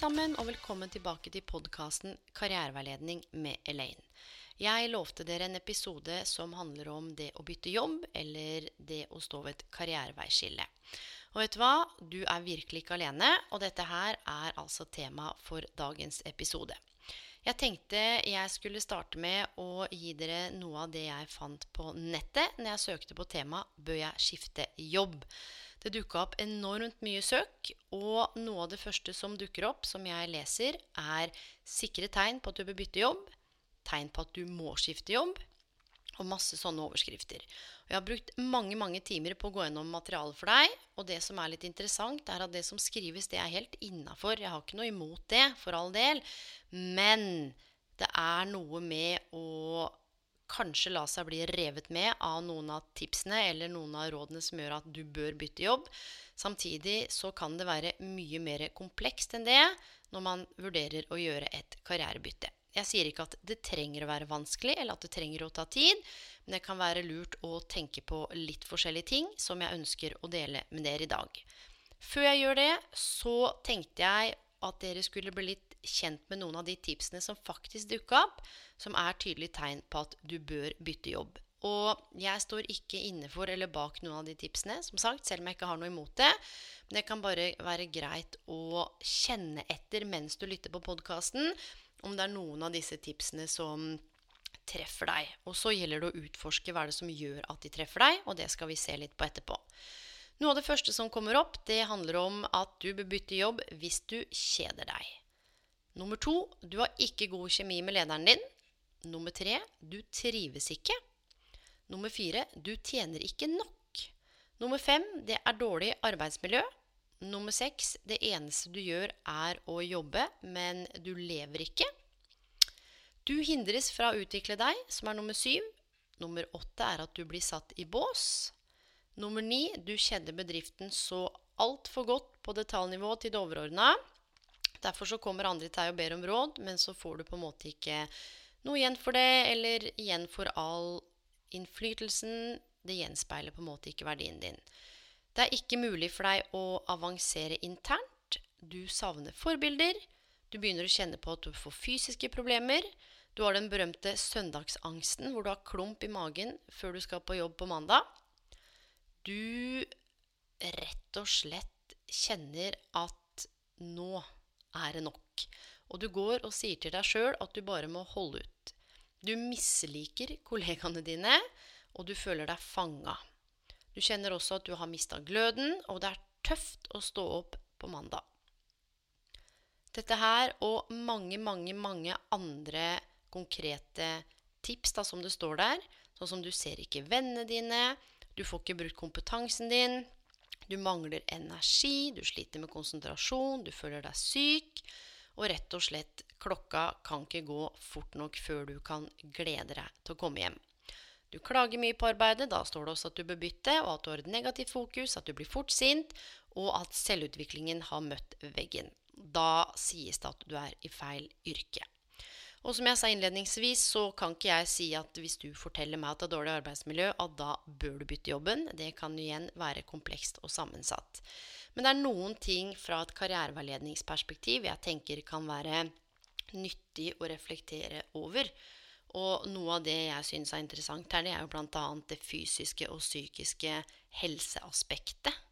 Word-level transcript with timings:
Sammen, 0.00 0.32
og 0.40 0.46
velkommen 0.48 0.88
tilbake 0.88 1.28
til 1.28 1.42
podkasten 1.44 2.14
Karriereveiledning 2.32 3.18
med 3.36 3.60
Elaine. 3.68 4.00
Jeg 4.56 4.86
lovte 4.88 5.26
dere 5.28 5.44
en 5.44 5.58
episode 5.58 6.22
som 6.24 6.54
handler 6.56 6.88
om 6.88 7.10
det 7.18 7.26
å 7.36 7.44
bytte 7.44 7.68
jobb, 7.74 8.06
eller 8.16 8.70
det 8.78 9.02
å 9.12 9.20
stå 9.20 9.42
ved 9.44 9.58
et 9.58 9.66
karriereveiskille. 9.76 10.64
Og 11.34 11.42
vet 11.42 11.52
du 11.52 11.60
hva? 11.60 11.74
Du 12.00 12.18
er 12.22 12.46
virkelig 12.46 12.80
ikke 12.80 12.96
alene, 12.96 13.28
og 13.52 13.60
dette 13.60 13.84
her 13.90 14.16
er 14.16 14.56
altså 14.62 14.88
tema 14.88 15.34
for 15.44 15.68
dagens 15.76 16.22
episode. 16.24 16.78
Jeg 17.44 17.60
tenkte 17.60 18.00
jeg 18.24 18.52
skulle 18.52 18.80
starte 18.80 19.20
med 19.20 19.60
å 19.60 19.84
gi 19.92 20.14
dere 20.16 20.46
noe 20.56 20.86
av 20.86 20.96
det 20.96 21.10
jeg 21.10 21.32
fant 21.32 21.68
på 21.76 21.92
nettet 21.98 22.56
når 22.56 22.72
jeg 22.72 22.86
søkte 22.86 23.16
på 23.20 23.28
temaet 23.36 23.68
'Bør 23.76 24.00
jeg 24.06 24.28
skifte 24.30 24.72
jobb?' 24.80 25.28
Det 25.80 25.92
dukka 25.94 26.24
opp 26.26 26.34
enormt 26.42 26.98
mye 27.04 27.22
søk, 27.24 27.70
og 27.96 28.36
noe 28.36 28.66
av 28.66 28.72
det 28.74 28.80
første 28.82 29.14
som 29.16 29.36
dukker 29.40 29.64
opp, 29.70 29.86
som 29.88 30.04
jeg 30.04 30.28
leser, 30.28 30.76
er 31.00 31.32
sikre 31.64 32.10
tegn 32.12 32.40
på 32.40 32.52
at 32.52 32.60
du 32.60 32.66
bør 32.68 32.76
bytte 32.82 33.00
jobb, 33.00 33.22
tegn 33.88 34.10
på 34.12 34.26
at 34.26 34.34
du 34.36 34.42
må 34.44 34.74
skifte 34.76 35.16
jobb, 35.16 35.40
og 36.20 36.28
masse 36.28 36.58
sånne 36.60 36.84
overskrifter. 36.84 37.40
Jeg 37.88 37.96
har 37.96 38.04
brukt 38.04 38.34
mange 38.36 38.76
mange 38.78 39.00
timer 39.02 39.32
på 39.40 39.48
å 39.48 39.54
gå 39.54 39.64
gjennom 39.64 39.88
materialet 39.88 40.36
for 40.36 40.52
deg, 40.52 40.74
og 41.00 41.06
det 41.08 41.16
som 41.24 41.40
er 41.40 41.54
litt 41.54 41.64
interessant, 41.64 42.28
er 42.28 42.44
at 42.44 42.52
det 42.52 42.62
som 42.66 42.78
skrives, 42.78 43.30
det 43.32 43.40
er 43.40 43.48
helt 43.50 43.78
innafor. 43.80 44.36
Jeg 44.36 44.52
har 44.52 44.60
ikke 44.60 44.78
noe 44.78 44.90
imot 44.90 45.24
det, 45.32 45.46
for 45.62 45.78
all 45.78 45.88
del, 45.96 46.20
men 46.76 47.24
det 48.00 48.08
er 48.20 48.52
noe 48.52 48.82
med 48.84 49.32
å 49.36 49.88
kanskje 50.50 50.92
la 50.92 51.06
seg 51.08 51.28
bli 51.28 51.40
revet 51.48 51.88
med 51.94 52.12
av 52.26 52.42
noen 52.44 52.72
av 52.74 52.90
tipsene 52.98 53.44
eller 53.48 53.70
noen 53.72 53.94
av 53.96 54.10
rådene 54.12 54.42
som 54.44 54.60
gjør 54.60 54.76
at 54.80 54.88
du 54.90 55.02
bør 55.04 55.38
bytte 55.38 55.64
jobb. 55.64 55.88
Samtidig 56.38 57.06
så 57.14 57.32
kan 57.36 57.56
det 57.58 57.68
være 57.68 57.96
mye 58.04 58.42
mer 58.42 58.68
komplekst 58.76 59.38
enn 59.38 59.46
det 59.48 59.62
når 60.10 60.26
man 60.26 60.46
vurderer 60.58 61.06
å 61.10 61.18
gjøre 61.20 61.50
et 61.54 61.78
karrierebytte. 61.86 62.50
Jeg 62.74 62.86
sier 62.86 63.08
ikke 63.08 63.24
at 63.26 63.34
det 63.42 63.58
trenger 63.66 64.04
å 64.04 64.10
være 64.10 64.28
vanskelig, 64.30 64.76
eller 64.78 64.94
at 64.94 65.02
det 65.02 65.10
trenger 65.16 65.42
å 65.42 65.50
ta 65.54 65.64
tid, 65.66 65.98
men 66.44 66.54
det 66.54 66.62
kan 66.62 66.78
være 66.78 67.02
lurt 67.02 67.34
å 67.46 67.58
tenke 67.66 68.02
på 68.06 68.22
litt 68.38 68.66
forskjellige 68.68 69.10
ting 69.10 69.26
som 69.38 69.62
jeg 69.62 69.74
ønsker 69.74 70.14
å 70.22 70.30
dele 70.30 70.62
med 70.70 70.86
dere 70.86 71.06
i 71.06 71.10
dag. 71.10 71.42
Før 72.00 72.28
jeg 72.28 72.40
gjør 72.44 72.60
det, 72.60 72.70
så 72.96 73.36
tenkte 73.66 74.06
jeg 74.06 74.38
at 74.66 74.80
dere 74.84 75.02
skulle 75.02 75.34
bli 75.34 75.50
litt 75.50 75.69
kjent 75.82 76.22
med 76.30 76.42
noen 76.42 76.60
av 76.60 76.66
de 76.66 76.76
tipsene 76.76 77.20
som 77.24 77.38
faktisk 77.46 77.90
dukka 77.92 78.24
opp, 78.24 78.42
som 78.80 78.96
er 78.98 79.18
tydelige 79.20 79.56
tegn 79.60 79.84
på 79.90 80.04
at 80.04 80.16
du 80.22 80.38
bør 80.38 80.74
bytte 80.80 81.14
jobb. 81.14 81.40
Og 81.68 82.16
jeg 82.16 82.40
står 82.40 82.68
ikke 82.72 83.00
inne 83.10 83.28
for 83.28 83.50
eller 83.52 83.68
bak 83.68 83.98
noen 84.00 84.22
av 84.22 84.28
de 84.28 84.34
tipsene, 84.38 84.78
som 84.84 85.00
sagt, 85.00 85.26
selv 85.28 85.42
om 85.42 85.50
jeg 85.50 85.58
ikke 85.58 85.68
har 85.68 85.80
noe 85.80 85.90
imot 85.92 86.14
det. 86.16 86.30
Men 86.88 87.00
det 87.00 87.06
kan 87.08 87.24
bare 87.24 87.50
være 87.60 87.90
greit 87.92 88.38
å 88.48 88.86
kjenne 89.04 89.66
etter 89.68 90.06
mens 90.08 90.40
du 90.40 90.46
lytter 90.48 90.72
på 90.72 90.80
podkasten, 90.84 91.52
om 92.08 92.16
det 92.16 92.24
er 92.24 92.32
noen 92.32 92.64
av 92.64 92.72
disse 92.72 92.96
tipsene 92.96 93.44
som 93.50 93.92
treffer 94.70 95.10
deg. 95.10 95.34
Og 95.50 95.56
så 95.58 95.74
gjelder 95.74 96.00
det 96.00 96.10
å 96.10 96.24
utforske 96.24 96.72
hva 96.72 96.86
er 96.86 96.92
det 96.92 96.96
som 96.96 97.12
gjør 97.12 97.44
at 97.44 97.60
de 97.60 97.72
treffer 97.74 98.06
deg, 98.06 98.22
og 98.24 98.38
det 98.40 98.48
skal 98.52 98.70
vi 98.70 98.78
se 98.80 98.96
litt 98.96 99.16
på 99.18 99.28
etterpå. 99.28 99.58
Noe 100.40 100.54
av 100.54 100.56
det 100.56 100.64
første 100.64 100.94
som 100.96 101.10
kommer 101.12 101.36
opp, 101.36 101.58
det 101.68 101.82
handler 101.90 102.16
om 102.22 102.44
at 102.56 102.72
du 102.80 102.94
bør 102.96 103.10
bytte 103.12 103.36
jobb 103.36 103.60
hvis 103.82 104.00
du 104.08 104.22
kjeder 104.32 104.88
deg. 104.88 105.16
Nummer 105.98 106.16
to, 106.22 106.34
du 106.62 106.78
har 106.78 106.92
ikke 107.02 107.30
god 107.32 107.50
kjemi 107.50 107.80
med 107.82 107.96
lederen 107.96 108.28
din. 108.28 108.42
Nummer 109.10 109.34
tre, 109.34 109.56
du 109.80 109.98
trives 110.12 110.70
ikke. 110.70 110.94
Nummer 111.90 112.12
fire, 112.12 112.44
du 112.54 112.76
tjener 112.76 113.22
ikke 113.26 113.48
nok. 113.50 114.04
Nummer 114.60 114.78
fem, 114.78 115.02
det 115.26 115.40
er 115.40 115.58
dårlig 115.58 115.94
arbeidsmiljø. 116.06 116.60
Nummer 117.26 117.52
seks, 117.52 117.96
det 118.08 118.20
eneste 118.24 118.70
du 118.72 118.78
gjør 118.80 119.10
er 119.28 119.58
å 119.68 119.80
jobbe, 119.82 120.22
men 120.46 120.86
du 121.04 121.14
lever 121.16 121.66
ikke. 121.66 121.88
Du 123.28 123.34
hindres 123.44 123.90
fra 123.92 124.12
å 124.12 124.20
utvikle 124.22 124.56
deg, 124.60 124.78
som 124.88 125.10
er 125.10 125.18
nummer 125.18 125.36
syv. 125.36 125.64
Nummer 126.20 126.46
åtte 126.56 126.86
er 126.86 127.02
at 127.04 127.12
du 127.16 127.24
blir 127.28 127.42
satt 127.44 127.74
i 127.80 127.84
bås. 127.84 128.52
Nummer 129.20 129.44
ni, 129.44 129.66
du 129.84 129.96
kjenner 130.00 130.36
bedriften 130.36 130.92
så 130.94 131.26
altfor 131.60 132.06
godt 132.08 132.30
på 132.44 132.54
detaljnivå 132.56 133.16
til 133.20 133.34
det 133.34 133.40
overordna. 133.40 133.92
Derfor 134.80 135.08
så 135.08 135.18
kommer 135.20 135.48
andre 135.48 135.68
til 135.68 135.76
deg 135.76 135.92
og 135.92 135.98
ber 135.98 136.14
om 136.16 136.26
råd, 136.26 136.60
men 136.64 136.80
så 136.80 136.94
får 136.96 137.20
du 137.20 137.24
på 137.28 137.36
en 137.36 137.44
måte 137.44 137.68
ikke 137.70 138.04
noe 138.66 138.78
igjen 138.80 138.96
for 139.00 139.16
det, 139.16 139.30
eller 139.52 139.86
igjen 140.00 140.26
for 140.30 140.50
all 140.60 141.00
innflytelsen. 141.56 142.60
Det 142.86 142.96
gjenspeiler 142.96 143.52
på 143.52 143.60
en 143.60 143.68
måte 143.68 143.92
ikke 143.92 144.08
verdien 144.08 144.40
din. 144.40 144.56
Det 145.36 145.46
er 145.46 145.54
ikke 145.54 145.78
mulig 145.80 146.10
for 146.14 146.26
deg 146.26 146.56
å 146.56 146.80
avansere 146.90 147.60
internt. 147.66 148.40
Du 148.60 148.88
savner 148.88 149.36
forbilder. 149.36 149.96
Du 150.50 150.58
begynner 150.58 150.88
å 150.88 150.92
kjenne 150.92 151.20
på 151.20 151.36
at 151.36 151.44
du 151.46 151.52
får 151.54 151.76
fysiske 151.76 152.32
problemer. 152.32 152.84
Du 153.38 153.44
har 153.44 153.54
den 153.54 153.68
berømte 153.70 154.16
søndagsangsten 154.18 155.30
hvor 155.32 155.46
du 155.46 155.52
har 155.52 155.62
klump 155.66 156.02
i 156.04 156.10
magen 156.10 156.56
før 156.74 156.96
du 156.96 157.04
skal 157.04 157.22
på 157.22 157.38
jobb 157.38 157.54
på 157.60 157.68
mandag. 157.70 158.08
Du 159.24 159.84
rett 160.60 161.20
og 161.20 161.28
slett 161.30 161.94
kjenner 162.10 162.74
at 162.98 163.46
nå 163.80 164.18
er 164.76 164.96
det 164.96 165.04
nok. 165.06 165.46
Og 165.90 166.00
du 166.02 166.08
går 166.12 166.44
og 166.46 166.54
sier 166.54 166.78
til 166.80 166.94
deg 166.94 167.06
sjøl 167.06 167.34
at 167.40 167.54
du 167.54 167.62
bare 167.66 167.90
må 167.90 168.04
holde 168.14 168.42
ut. 168.44 168.72
Du 169.20 169.34
misliker 169.36 170.36
kollegaene 170.46 171.02
dine, 171.04 171.34
og 171.98 172.06
du 172.08 172.14
føler 172.16 172.48
deg 172.48 172.62
fanga. 172.62 173.16
Du 173.92 174.00
kjenner 174.00 174.32
også 174.32 174.60
at 174.60 174.68
du 174.68 174.76
har 174.78 174.88
mista 174.90 175.18
gløden, 175.20 175.74
og 175.90 176.00
det 176.00 176.12
er 176.12 176.20
tøft 176.46 176.86
å 176.94 177.02
stå 177.04 177.24
opp 177.40 177.58
på 177.80 177.90
mandag. 177.90 178.22
Dette 179.90 180.14
her 180.14 180.54
og 180.62 180.92
mange, 180.94 181.36
mange, 181.42 181.74
mange 181.74 182.14
andre 182.30 183.00
konkrete 183.34 184.22
tips 184.62 184.94
da, 184.94 185.04
som 185.04 185.22
det 185.24 185.32
står 185.34 185.58
der, 185.58 185.82
sånn 186.14 186.30
som 186.36 186.44
du 186.44 186.50
ser 186.54 186.78
ikke 186.78 187.02
vennene 187.10 187.42
dine, 187.48 187.96
du 188.38 188.44
får 188.46 188.62
ikke 188.62 188.78
brukt 188.84 188.98
kompetansen 189.00 189.72
din, 189.72 190.04
du 190.70 190.76
mangler 190.78 191.24
energi, 191.26 192.12
du 192.14 192.22
sliter 192.24 192.62
med 192.62 192.70
konsentrasjon, 192.70 193.64
du 193.66 193.72
føler 193.74 194.04
deg 194.04 194.14
syk, 194.16 194.82
og 195.34 195.48
rett 195.50 195.74
og 195.74 195.82
slett 195.82 196.24
klokka 196.42 196.84
kan 197.06 197.26
ikke 197.26 197.42
gå 197.48 197.62
fort 197.82 198.14
nok 198.18 198.38
før 198.38 198.66
du 198.68 198.76
kan 198.84 199.08
glede 199.34 199.74
deg 199.74 200.02
til 200.04 200.14
å 200.14 200.20
komme 200.20 200.44
hjem. 200.44 200.58
Du 201.30 201.38
klager 201.38 201.78
mye 201.78 201.94
på 201.94 202.08
arbeidet, 202.10 202.50
da 202.50 202.62
står 202.66 202.86
det 202.86 202.94
også 202.94 203.10
at 203.10 203.18
du 203.18 203.26
bør 203.26 203.38
bytte, 203.42 203.76
og 203.84 203.92
at 203.92 204.04
du 204.04 204.10
har 204.12 204.22
et 204.22 204.30
negativt 204.30 204.72
fokus, 204.74 205.16
at 205.18 205.26
du 205.26 205.34
blir 205.38 205.50
fort 205.50 205.74
sint, 205.74 206.14
og 206.58 206.72
at 206.74 206.94
selvutviklingen 206.94 207.84
har 207.90 208.02
møtt 208.06 208.38
veggen. 208.56 208.90
Da 209.14 209.66
sies 209.78 210.18
det 210.22 210.30
at 210.30 210.46
du 210.46 210.56
er 210.58 210.74
i 210.86 210.90
feil 210.90 211.28
yrke. 211.46 211.86
Og 212.60 212.76
som 212.76 212.88
jeg 212.90 212.98
sa 213.00 213.08
innledningsvis, 213.08 213.82
så 213.94 214.02
kan 214.12 214.34
ikke 214.34 214.50
jeg 214.50 214.68
si 214.68 214.88
at 214.98 215.16
hvis 215.16 215.38
du 215.40 215.48
forteller 215.56 216.00
meg 216.00 216.12
at 216.12 216.20
det 216.20 216.28
er 216.28 216.34
dårlig 216.34 216.52
arbeidsmiljø, 216.58 217.06
at 217.24 217.38
da 217.38 217.54
bør 217.64 217.96
du 218.02 218.04
bytte 218.10 218.34
jobben. 218.34 218.66
Det 218.76 218.90
kan 218.98 219.16
igjen 219.18 219.48
være 219.60 219.86
komplekst 219.88 220.42
og 220.44 220.52
sammensatt. 220.52 221.22
Men 221.72 221.86
det 221.86 221.94
er 221.94 222.02
noen 222.02 222.36
ting 222.36 222.74
fra 222.76 223.00
et 223.04 223.14
karriereveiledningsperspektiv 223.16 224.68
jeg 224.68 224.84
tenker 224.84 225.24
kan 225.24 225.48
være 225.48 225.86
nyttig 226.52 227.14
å 227.16 227.30
reflektere 227.30 228.04
over. 228.20 228.50
Og 229.16 229.46
noe 229.50 229.78
av 229.78 229.86
det 229.86 229.96
jeg 230.10 230.26
syns 230.28 230.52
er 230.52 230.62
interessant 230.62 231.16
her, 231.16 231.24
det 231.24 231.32
er 231.32 231.46
jo 231.46 231.50
bl.a. 231.50 231.86
det 232.12 232.20
fysiske 232.22 232.90
og 232.92 233.00
psykiske 233.00 233.78
helseaspektet 234.20 235.46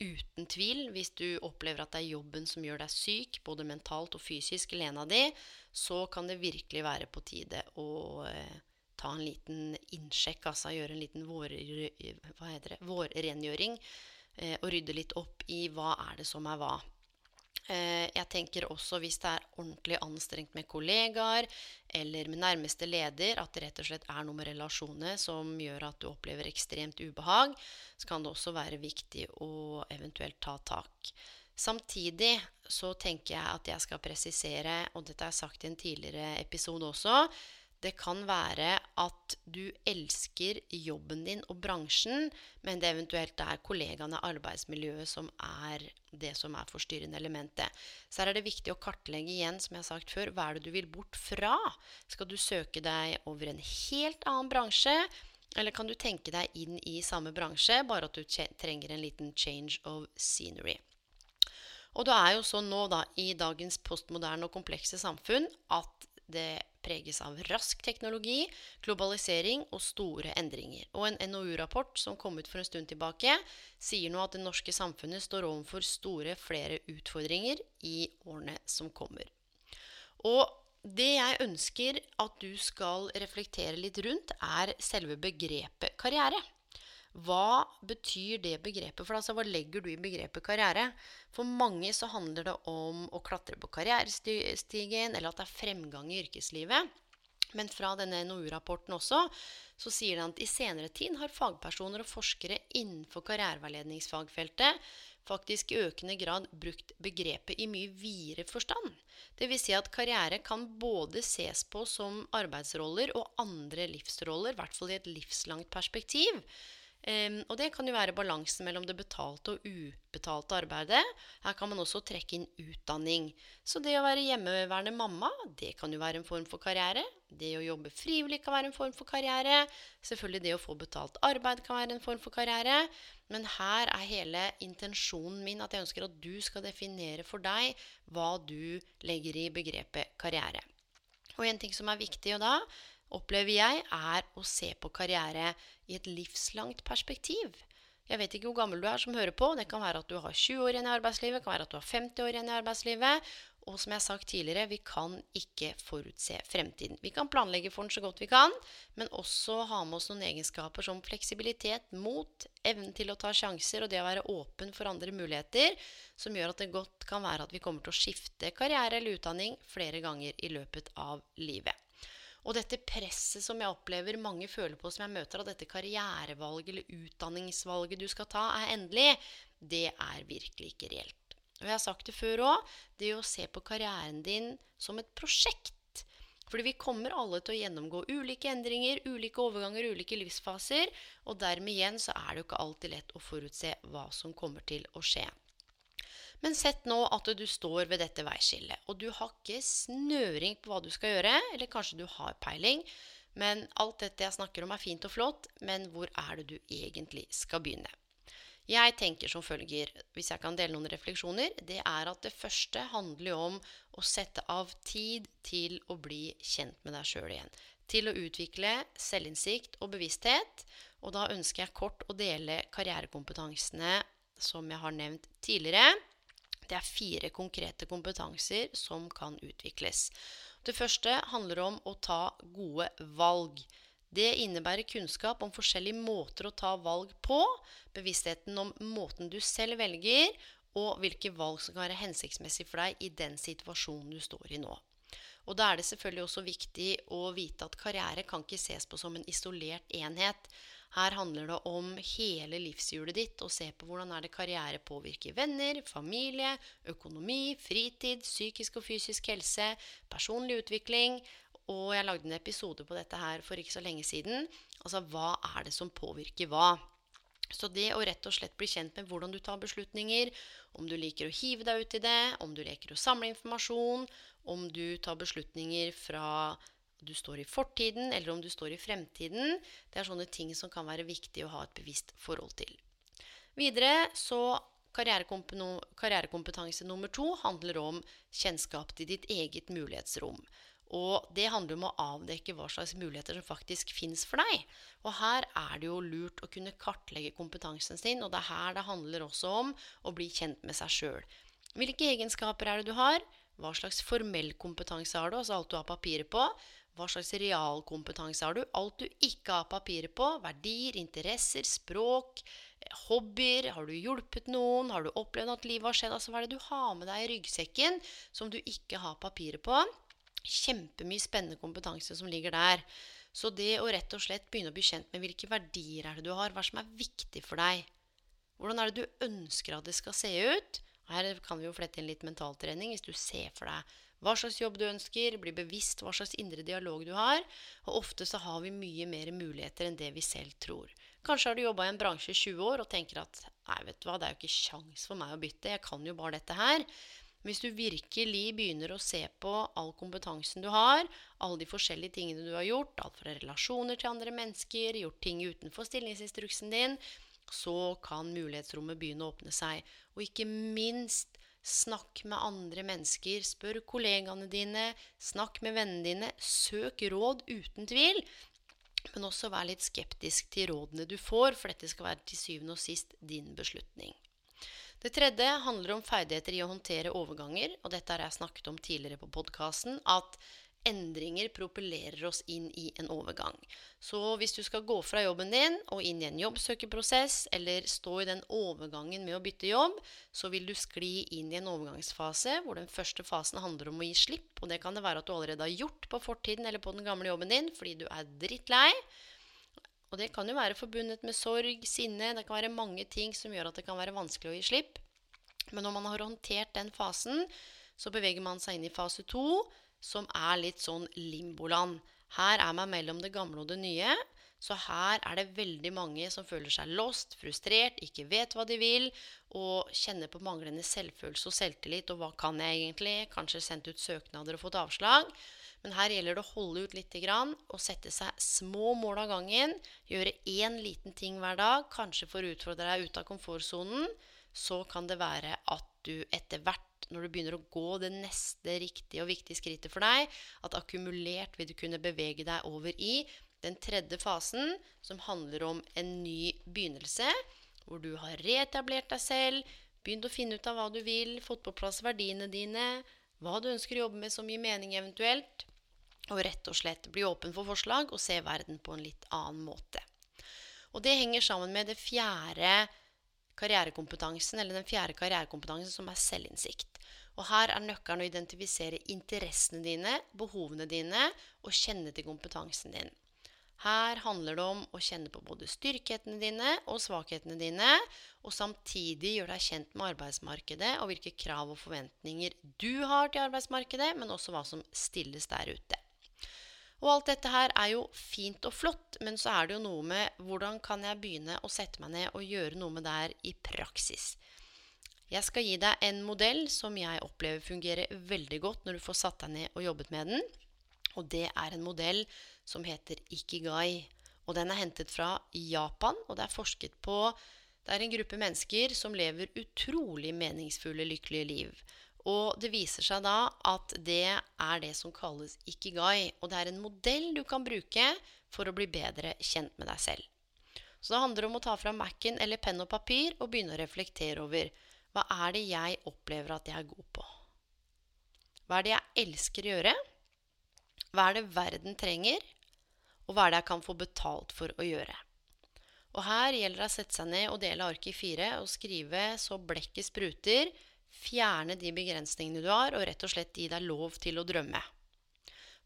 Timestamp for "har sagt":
49.80-50.12, 154.00-154.26, 181.76-182.08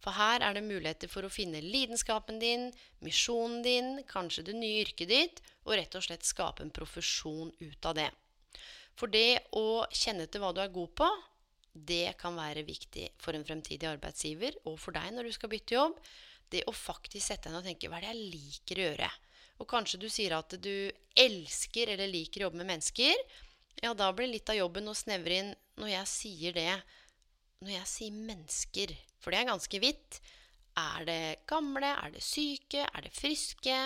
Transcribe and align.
For 0.05 0.13
her 0.19 0.43
er 0.45 0.57
det 0.57 0.67
muligheter 0.67 1.09
for 1.09 1.25
å 1.25 1.33
finne 1.33 1.63
lidenskapen 1.65 2.37
din, 2.43 2.69
misjonen 3.05 3.63
din, 3.65 3.95
kanskje 4.09 4.45
det 4.51 4.57
nye 4.59 4.83
yrket 4.83 5.09
ditt, 5.09 5.41
og 5.65 5.79
rett 5.79 5.97
og 5.97 6.05
slett 6.05 6.27
skape 6.29 6.65
en 6.65 6.75
profesjon 6.75 7.55
ut 7.63 7.89
av 7.89 7.97
det. 7.97 8.11
For 8.95 9.11
det 9.11 9.47
å 9.57 9.87
kjenne 9.91 10.27
til 10.29 10.45
hva 10.45 10.53
du 10.55 10.61
er 10.63 10.75
god 10.75 10.93
på, 11.01 11.09
det 11.75 12.15
kan 12.21 12.37
være 12.39 12.63
viktig 12.67 13.09
for 13.19 13.35
en 13.35 13.47
fremtidig 13.47 13.89
arbeidsgiver 13.91 14.61
og 14.69 14.77
for 14.79 14.95
deg 14.95 15.09
når 15.17 15.27
du 15.27 15.35
skal 15.35 15.51
bytte 15.51 15.75
jobb. 15.75 15.97
Det 16.53 16.63
å 16.71 16.75
faktisk 16.77 17.25
sette 17.27 17.49
deg 17.49 17.57
ned 17.57 17.65
og 17.65 17.71
tenke 17.73 17.91
hva 17.91 17.99
er 17.99 18.05
det 18.05 18.13
jeg 18.13 18.29
liker 18.37 18.79
å 18.79 18.87
gjøre? 18.89 19.09
Og 19.63 19.71
kanskje 19.71 19.99
du 20.03 20.07
sier 20.11 20.37
at 20.37 20.55
du 20.63 20.77
elsker 21.19 21.91
eller 21.95 22.11
liker 22.11 22.43
å 22.43 22.49
jobbe 22.49 22.61
med 22.61 22.71
mennesker 22.75 23.19
ja, 23.83 23.93
da 23.95 24.13
blir 24.15 24.31
litt 24.31 24.49
av 24.51 24.59
jobben 24.59 24.89
å 24.89 24.97
snevre 24.97 25.41
inn 25.41 25.53
når 25.81 25.91
jeg 25.91 26.11
sier 26.11 26.57
det 26.57 26.71
Når 27.65 27.73
jeg 27.73 27.91
sier 27.91 28.17
mennesker, 28.17 28.91
for 29.23 29.33
det 29.33 29.41
er 29.41 29.49
ganske 29.49 29.79
vidt. 29.81 30.19
Er 30.77 31.07
det 31.09 31.47
gamle? 31.49 31.95
Er 32.03 32.13
det 32.13 32.23
syke? 32.23 32.85
Er 32.85 33.07
det 33.07 33.15
friske? 33.15 33.77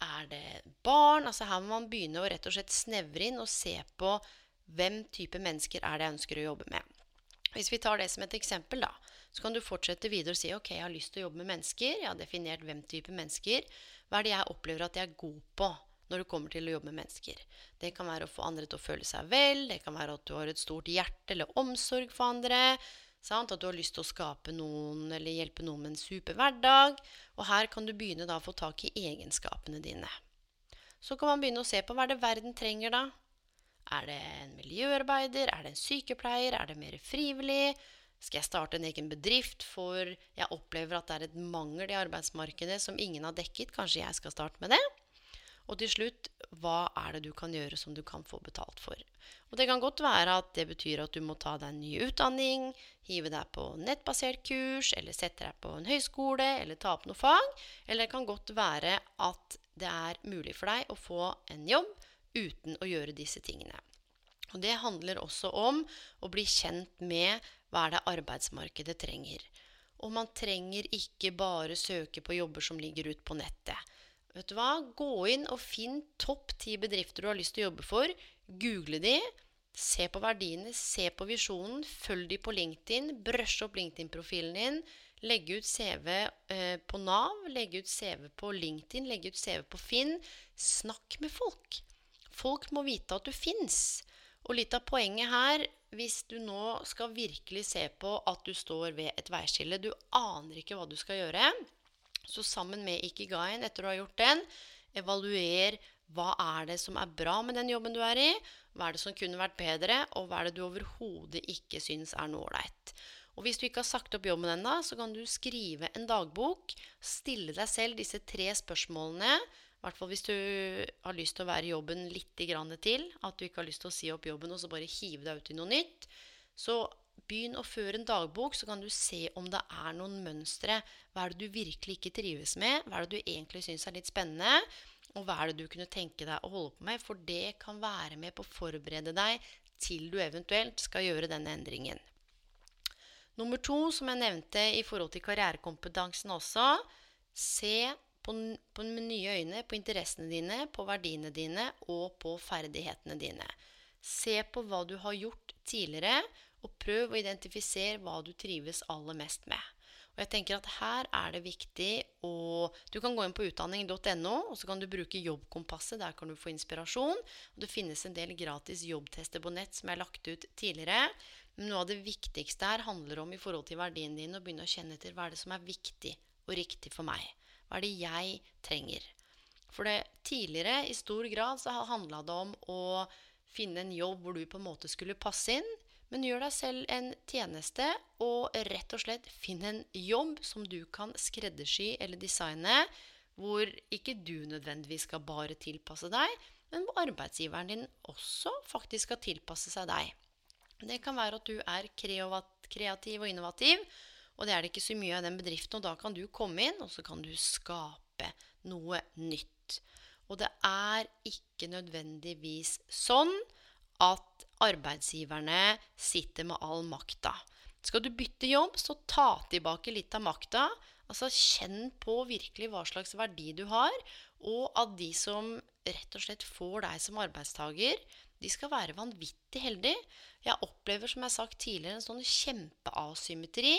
Er 0.00 0.28
det 0.30 0.62
barn? 0.86 1.26
Altså 1.28 1.44
Her 1.50 1.60
må 1.60 1.74
man 1.74 1.90
begynne 1.90 2.22
å 2.22 2.28
rett 2.30 2.46
og 2.48 2.54
slett 2.54 2.72
snevre 2.72 3.28
inn 3.28 3.42
og 3.42 3.50
se 3.50 3.74
på 4.00 4.14
hvem 4.78 5.02
type 5.12 5.40
mennesker 5.42 5.84
er 5.84 5.98
det 5.98 6.06
jeg 6.06 6.14
ønsker 6.14 6.40
å 6.40 6.46
jobbe 6.48 6.70
med. 6.72 6.96
Hvis 7.52 7.72
vi 7.72 7.80
tar 7.82 7.98
det 7.98 8.08
som 8.12 8.22
et 8.24 8.36
eksempel, 8.38 8.86
da, 8.86 8.92
så 9.34 9.42
kan 9.42 9.54
du 9.54 9.60
fortsette 9.62 10.10
videre 10.10 10.36
og 10.36 10.38
si 10.38 10.52
ok, 10.54 10.72
jeg 10.76 10.84
har 10.86 10.94
lyst 10.94 11.12
til 11.12 11.24
å 11.24 11.28
jobbe 11.28 11.42
med 11.42 11.50
mennesker. 11.50 11.98
Jeg 11.98 12.08
har 12.08 12.18
definert 12.18 12.64
hvem 12.66 12.82
type 12.88 13.12
mennesker. 13.14 13.66
Hva 14.08 14.20
er 14.20 14.26
det 14.26 14.34
jeg 14.36 14.52
opplever 14.54 14.86
at 14.86 14.98
jeg 14.98 15.10
er 15.10 15.18
god 15.18 15.40
på? 15.58 15.70
Når 16.10 16.22
du 16.22 16.30
kommer 16.30 16.52
til 16.52 16.66
å 16.68 16.74
jobbe 16.76 16.90
med 16.90 17.00
mennesker. 17.02 17.38
Det 17.80 17.92
kan 17.96 18.08
være 18.10 18.26
å 18.26 18.32
få 18.32 18.44
andre 18.48 18.66
til 18.66 18.80
å 18.80 18.82
føle 18.82 19.06
seg 19.06 19.30
vel, 19.30 19.68
det 19.70 19.80
kan 19.84 19.96
være 19.96 20.18
at 20.18 20.26
du 20.26 20.34
har 20.36 20.50
et 20.50 20.60
stort 20.60 20.90
hjerte 20.90 21.36
eller 21.36 21.58
omsorg 21.60 22.12
for 22.14 22.34
andre. 22.34 22.78
Sant? 23.20 23.52
At 23.52 23.60
du 23.60 23.68
har 23.68 23.76
lyst 23.76 23.94
til 23.96 24.04
å 24.04 24.08
skape 24.08 24.52
noen 24.56 25.10
eller 25.12 25.34
hjelpe 25.36 25.64
noen 25.64 25.84
med 25.84 25.92
en 25.92 26.00
super 26.00 26.36
hverdag. 26.38 27.00
Og 27.36 27.46
her 27.50 27.68
kan 27.72 27.86
du 27.86 27.92
begynne 27.92 28.26
da 28.28 28.38
å 28.40 28.44
få 28.44 28.56
tak 28.56 28.86
i 28.88 28.94
egenskapene 28.96 29.82
dine. 29.84 30.08
Så 31.00 31.16
kan 31.20 31.32
man 31.32 31.42
begynne 31.44 31.62
å 31.64 31.68
se 31.68 31.80
på 31.84 31.96
hva 31.96 32.08
det 32.08 32.20
verden 32.20 32.56
trenger 32.56 32.92
da. 32.96 33.04
Er 33.96 34.06
det 34.06 34.18
en 34.42 34.52
miljøarbeider? 34.58 35.50
Er 35.52 35.64
det 35.64 35.74
en 35.74 35.80
sykepleier? 35.80 36.56
Er 36.56 36.70
det 36.70 36.78
mer 36.80 36.96
frivillig? 37.04 37.74
Skal 38.20 38.42
jeg 38.42 38.48
starte 38.50 38.76
en 38.76 38.84
egen 38.84 39.08
bedrift, 39.08 39.64
for 39.64 40.04
jeg 40.04 40.52
opplever 40.52 40.98
at 40.98 41.08
det 41.08 41.14
er 41.16 41.28
et 41.30 41.38
mangel 41.40 41.88
i 41.88 41.96
arbeidsmarkedet 41.96 42.76
som 42.84 43.00
ingen 43.00 43.24
har 43.24 43.36
dekket? 43.36 43.72
Kanskje 43.72 44.02
jeg 44.02 44.18
skal 44.18 44.34
starte 44.34 44.60
med 44.60 44.74
det? 44.76 44.82
Og 45.70 45.78
til 45.78 45.90
slutt, 45.92 46.28
hva 46.58 46.90
er 46.98 47.14
det 47.14 47.28
du 47.28 47.32
kan 47.36 47.52
gjøre 47.54 47.78
som 47.78 47.94
du 47.94 48.02
kan 48.06 48.24
få 48.26 48.40
betalt 48.42 48.82
for? 48.82 48.98
Og 49.50 49.58
Det 49.58 49.66
kan 49.66 49.82
godt 49.82 50.02
være 50.02 50.36
at 50.38 50.50
det 50.54 50.66
betyr 50.68 51.02
at 51.04 51.14
du 51.14 51.20
må 51.22 51.34
ta 51.38 51.56
deg 51.58 51.72
en 51.72 51.80
ny 51.82 51.92
utdanning, 52.06 52.70
hive 53.06 53.30
deg 53.30 53.50
på 53.54 53.64
nettbasert 53.78 54.42
kurs, 54.46 54.92
eller 54.98 55.14
sette 55.14 55.46
deg 55.46 55.58
på 55.62 55.74
en 55.78 55.86
høyskole, 55.86 56.48
eller 56.62 56.78
ta 56.78 56.94
opp 56.94 57.06
noe 57.06 57.18
fag. 57.18 57.46
Eller 57.86 58.06
det 58.06 58.12
kan 58.14 58.26
godt 58.26 58.54
være 58.54 58.98
at 59.26 59.58
det 59.78 59.90
er 59.90 60.20
mulig 60.26 60.54
for 60.58 60.70
deg 60.70 60.90
å 60.90 60.98
få 60.98 61.22
en 61.54 61.66
jobb 61.70 61.90
uten 62.34 62.78
å 62.78 62.90
gjøre 62.90 63.16
disse 63.16 63.42
tingene. 63.42 63.78
Og 64.54 64.60
Det 64.62 64.74
handler 64.82 65.22
også 65.22 65.50
om 65.54 65.84
å 66.22 66.30
bli 66.30 66.42
kjent 66.46 67.02
med 67.02 67.38
hva 67.70 67.86
er 67.86 67.94
det 67.94 68.06
arbeidsmarkedet 68.10 68.98
trenger? 68.98 69.42
Og 70.02 70.10
man 70.14 70.30
trenger 70.34 70.86
ikke 70.94 71.30
bare 71.36 71.78
søke 71.78 72.22
på 72.24 72.38
jobber 72.38 72.64
som 72.64 72.80
ligger 72.80 73.10
ut 73.12 73.22
på 73.22 73.36
nettet. 73.38 73.78
Vet 74.36 74.50
du 74.50 74.54
hva? 74.54 74.72
Gå 74.96 75.10
inn 75.32 75.46
og 75.50 75.58
finn 75.62 76.02
topp 76.22 76.54
ti 76.62 76.76
bedrifter 76.80 77.24
du 77.24 77.30
har 77.30 77.38
lyst 77.38 77.56
til 77.56 77.64
å 77.64 77.70
jobbe 77.70 77.86
for. 77.86 78.12
Google 78.62 79.00
de. 79.02 79.16
Se 79.74 80.06
på 80.12 80.22
verdiene, 80.22 80.72
se 80.76 81.08
på 81.14 81.26
visjonen. 81.26 81.82
Følg 81.86 82.28
de 82.30 82.38
på 82.42 82.54
LinkedIn. 82.54 83.14
brush 83.26 83.64
opp 83.66 83.78
LinkedIn-profilen 83.78 84.58
din. 84.58 84.80
Legge 85.26 85.58
ut 85.58 85.66
CV 85.68 86.08
eh, 86.14 86.78
på 86.88 86.98
Nav, 87.02 87.42
legge 87.52 87.82
ut 87.82 87.90
CV 87.90 88.30
på 88.40 88.52
LinkedIn, 88.56 89.08
legge 89.10 89.28
ut 89.28 89.36
CV 89.36 89.66
på 89.68 89.80
Finn. 89.80 90.14
Snakk 90.56 91.18
med 91.20 91.32
folk. 91.34 91.82
Folk 92.30 92.70
må 92.72 92.86
vite 92.86 93.18
at 93.18 93.26
du 93.28 93.34
fins. 93.36 94.00
Og 94.46 94.56
litt 94.56 94.72
av 94.74 94.86
poenget 94.88 95.28
her 95.28 95.66
hvis 95.98 96.22
du 96.30 96.38
nå 96.40 96.78
skal 96.86 97.12
virkelig 97.12 97.66
se 97.72 97.82
på 98.00 98.14
at 98.30 98.46
du 98.46 98.54
står 98.54 98.94
ved 98.96 99.10
et 99.18 99.28
veiskille, 99.32 99.80
du 99.82 99.90
aner 100.16 100.62
ikke 100.62 100.78
hva 100.78 100.86
du 100.88 100.96
skal 100.96 101.18
gjøre, 101.18 101.50
så 102.26 102.44
sammen 102.46 102.84
med 102.86 103.04
Ikigaien, 103.06 103.64
etter 103.66 103.84
du 103.84 103.90
har 103.90 104.00
gjort 104.00 104.20
den, 104.20 104.42
evaluer 104.98 105.78
hva 106.14 106.32
er 106.42 106.72
det 106.72 106.80
som 106.82 106.98
er 106.98 107.10
bra 107.20 107.38
med 107.46 107.54
den 107.58 107.70
jobben 107.70 107.94
du 107.94 108.00
er 108.02 108.18
i, 108.18 108.30
hva 108.74 108.88
er 108.88 108.96
det 108.96 109.02
som 109.02 109.14
kunne 109.16 109.38
vært 109.38 109.56
bedre, 109.58 110.02
og 110.18 110.28
hva 110.30 110.40
er 110.40 110.50
det 110.50 110.58
du 110.58 110.64
overhodet 110.66 111.44
ikke 111.50 111.82
syns 111.82 112.16
er 112.18 112.30
noe 112.30 112.48
ålreit. 112.48 112.94
Og 113.38 113.46
hvis 113.46 113.60
du 113.60 113.68
ikke 113.68 113.84
har 113.84 113.88
sagt 113.88 114.14
opp 114.18 114.26
jobben 114.26 114.50
ennå, 114.52 114.80
så 114.84 114.98
kan 114.98 115.14
du 115.14 115.22
skrive 115.28 115.88
en 115.94 116.06
dagbok, 116.10 116.74
stille 116.98 117.54
deg 117.56 117.70
selv 117.70 118.00
disse 118.00 118.20
tre 118.26 118.50
spørsmålene 118.58 119.38
i 119.80 119.86
hvert 119.86 119.96
fall 119.96 120.10
hvis 120.10 120.26
du 120.26 120.34
har 121.06 121.16
lyst 121.16 121.38
til 121.38 121.46
å 121.46 121.48
være 121.48 121.64
i 121.64 121.70
jobben 121.72 122.02
litt 122.12 122.36
til. 122.84 123.06
At 123.24 123.38
du 123.38 123.46
ikke 123.46 123.62
har 123.62 123.68
lyst 123.68 123.80
til 123.80 123.88
å 123.88 123.94
si 123.96 124.10
opp 124.12 124.26
jobben 124.28 124.52
og 124.52 124.60
så 124.60 124.68
bare 124.68 124.84
hive 124.84 125.24
deg 125.24 125.40
ut 125.40 125.48
i 125.48 125.56
noe 125.56 125.70
nytt. 125.70 126.04
Så 126.52 126.82
begynn 127.28 127.58
å 127.58 127.66
føre 127.66 127.98
en 127.98 128.06
dagbok, 128.06 128.54
så 128.56 128.68
kan 128.68 128.80
du 128.82 128.88
se 128.92 129.26
om 129.38 129.48
det 129.50 129.60
er 129.60 129.96
noen 129.98 130.20
mønstre. 130.24 130.80
Hva 131.12 131.24
er 131.24 131.34
det 131.34 131.46
du 131.46 131.54
virkelig 131.54 131.98
ikke 131.98 132.14
trives 132.20 132.56
med? 132.60 132.86
Hva 132.86 133.00
er 133.00 133.06
det 133.08 133.18
du 133.18 133.32
egentlig 133.32 133.64
syns 133.66 133.86
er 133.88 133.96
litt 133.96 134.10
spennende? 134.10 134.60
Og 135.18 135.26
hva 135.26 135.40
er 135.40 135.50
det 135.50 135.64
du 135.64 135.70
kunne 135.70 135.90
tenke 135.90 136.26
deg 136.28 136.44
å 136.46 136.52
holde 136.52 136.76
på 136.76 136.86
med? 136.86 137.02
For 137.02 137.18
det 137.26 137.56
kan 137.62 137.80
være 137.82 138.18
med 138.20 138.36
på 138.36 138.46
å 138.46 138.52
forberede 138.52 139.14
deg 139.16 139.50
til 139.80 140.10
du 140.12 140.20
eventuelt 140.22 140.80
skal 140.82 141.06
gjøre 141.06 141.30
denne 141.30 141.54
endringen. 141.56 141.98
Nummer 143.40 143.60
to, 143.64 143.88
som 143.94 144.10
jeg 144.10 144.20
nevnte 144.20 144.62
i 144.76 144.84
forhold 144.84 145.14
til 145.14 145.24
karrierekompetansen 145.24 146.32
også, 146.34 146.66
se 147.32 147.88
på, 148.20 148.34
på, 148.76 148.84
nye 148.84 149.38
øyne 149.40 149.62
på 149.64 149.78
interessene 149.78 150.28
dine, 150.28 150.66
på 150.74 150.84
verdiene 150.88 151.32
dine 151.32 151.70
og 151.88 152.18
på 152.20 152.34
ferdighetene 152.42 153.16
dine. 153.20 153.46
Se 154.00 154.40
på 154.52 154.64
hva 154.68 154.82
du 154.88 154.96
har 155.00 155.16
gjort 155.16 155.54
tidligere, 155.68 156.20
og 156.62 156.72
prøv 156.82 157.12
å 157.12 157.20
identifisere 157.20 158.00
hva 158.04 158.20
du 158.24 158.32
trives 158.36 158.82
aller 158.92 159.16
mest 159.18 159.46
med. 159.50 159.60
Og 160.16 160.24
jeg 160.24 160.30
tenker 160.34 160.58
at 160.58 160.66
Her 160.80 161.06
er 161.16 161.32
det 161.32 161.40
viktig 161.44 161.92
å 162.26 162.68
Du 162.92 162.98
kan 163.00 163.14
gå 163.16 163.24
inn 163.24 163.34
på 163.36 163.46
utdanning.no, 163.46 164.34
og 164.50 164.56
så 164.58 164.68
kan 164.68 164.82
du 164.82 164.88
bruke 164.90 165.22
Jobbkompasset. 165.22 166.00
Der 166.02 166.16
kan 166.18 166.28
du 166.28 166.36
få 166.36 166.50
inspirasjon. 166.52 167.16
Og 167.16 167.62
Det 167.62 167.70
finnes 167.70 168.02
en 168.04 168.16
del 168.16 168.34
gratis 168.36 168.82
jobbtester 168.84 169.40
på 169.40 169.54
nett 169.54 169.72
som 169.76 169.88
jeg 169.88 169.96
har 169.96 170.02
lagt 170.02 170.28
ut 170.28 170.44
tidligere. 170.58 171.06
Men 171.56 171.70
noe 171.70 171.84
av 171.84 171.88
det 171.88 172.02
viktigste 172.04 172.68
her 172.68 172.84
handler 172.84 173.22
om 173.22 173.32
i 173.32 173.40
forhold 173.40 173.68
til 173.70 173.80
verdiene 173.80 174.18
dine 174.18 174.40
å 174.40 174.44
begynne 174.44 174.66
å 174.66 174.74
kjenne 174.74 174.98
etter 174.98 175.16
hva 175.16 175.28
er 175.28 175.34
det 175.34 175.40
som 175.40 175.54
er 175.56 175.64
viktig 175.64 176.12
og 176.46 176.54
riktig 176.58 176.92
for 176.92 177.06
meg. 177.06 177.24
Hva 177.68 177.78
er 177.78 177.86
det 177.86 177.94
jeg 178.02 178.38
trenger? 178.66 179.08
For 179.70 179.86
det 179.86 180.02
tidligere, 180.26 180.82
i 180.90 180.94
stor 180.98 181.24
grad, 181.30 181.60
så 181.62 181.72
handla 181.86 182.24
det 182.26 182.38
om 182.44 182.54
å 182.72 182.80
finne 183.50 183.84
en 183.84 183.92
jobb 183.94 184.24
hvor 184.24 184.34
du 184.34 184.42
på 184.46 184.58
en 184.58 184.66
måte 184.66 184.90
skulle 184.90 185.18
passe 185.18 185.60
inn. 185.60 185.70
Men 186.10 186.26
gjør 186.26 186.42
deg 186.42 186.54
selv 186.54 186.90
en 186.90 187.12
tjeneste 187.30 187.86
og 188.24 188.56
rett 188.66 188.94
og 188.96 189.02
slett 189.02 189.28
finn 189.30 189.62
en 189.66 189.82
jobb 189.94 190.40
som 190.42 190.64
du 190.66 190.82
kan 190.90 191.12
skreddersy 191.18 191.92
eller 192.02 192.18
designe, 192.18 192.82
hvor 193.38 193.70
ikke 193.94 194.16
du 194.18 194.42
nødvendigvis 194.50 195.06
skal 195.06 195.22
bare 195.24 195.54
tilpasse 195.54 196.10
deg, 196.12 196.34
men 196.74 196.84
hvor 196.86 196.98
arbeidsgiveren 197.02 197.70
din 197.70 197.86
også 198.10 198.52
faktisk 198.68 199.08
skal 199.08 199.22
tilpasse 199.22 199.72
seg 199.72 199.86
deg. 199.90 200.10
Det 200.80 200.98
kan 201.04 201.16
være 201.18 201.38
at 201.38 201.48
du 201.48 201.58
er 201.60 201.88
kreativ 201.96 203.22
og 203.22 203.30
innovativ, 203.30 203.82
og 204.40 204.48
det 204.48 204.54
er 204.54 204.62
det 204.62 204.70
ikke 204.72 204.82
så 204.82 204.96
mye 204.96 205.16
av 205.18 205.24
den 205.26 205.36
bedriften. 205.36 205.78
Og 205.78 205.84
da 205.84 205.94
kan 206.00 206.14
du 206.16 206.22
komme 206.32 206.64
inn, 206.64 206.78
og 206.80 206.88
så 206.92 207.04
kan 207.04 207.20
du 207.22 207.30
skape 207.36 208.30
noe 208.70 209.02
nytt. 209.20 209.80
Og 210.30 210.38
det 210.40 210.48
er 210.64 211.08
ikke 211.28 211.68
nødvendigvis 211.68 212.78
sånn 212.88 213.32
at 214.00 214.46
arbeidsgiverne 214.64 215.78
sitter 215.96 216.48
med 216.48 216.60
all 216.64 216.84
makta. 216.88 217.32
Skal 217.84 218.04
du 218.04 218.10
bytte 218.12 218.48
jobb, 218.50 218.76
så 218.76 218.98
ta 219.08 219.40
tilbake 219.52 219.92
litt 219.94 220.14
av 220.16 220.24
makta. 220.26 220.66
Altså 221.10 221.30
Kjenn 221.32 221.90
på 222.02 222.20
virkelig 222.28 222.68
hva 222.70 222.84
slags 222.86 223.16
verdi 223.18 223.54
du 223.56 223.64
har, 223.70 223.94
og 224.46 224.68
at 224.78 224.92
de 224.98 225.10
som 225.16 225.56
rett 225.88 226.16
og 226.16 226.22
slett 226.22 226.44
får 226.46 226.84
deg 226.84 227.00
som 227.02 227.18
arbeidstaker, 227.22 227.96
de 228.40 228.48
skal 228.52 228.70
være 228.72 228.96
vanvittig 228.96 229.60
heldige. 229.64 229.98
Jeg 230.44 230.64
opplever, 230.64 231.10
som 231.10 231.24
jeg 231.24 231.28
har 231.28 231.34
sagt 231.34 231.58
tidligere, 231.60 231.98
en 231.98 232.06
sånn 232.06 232.22
kjempeasymmetri 232.24 233.74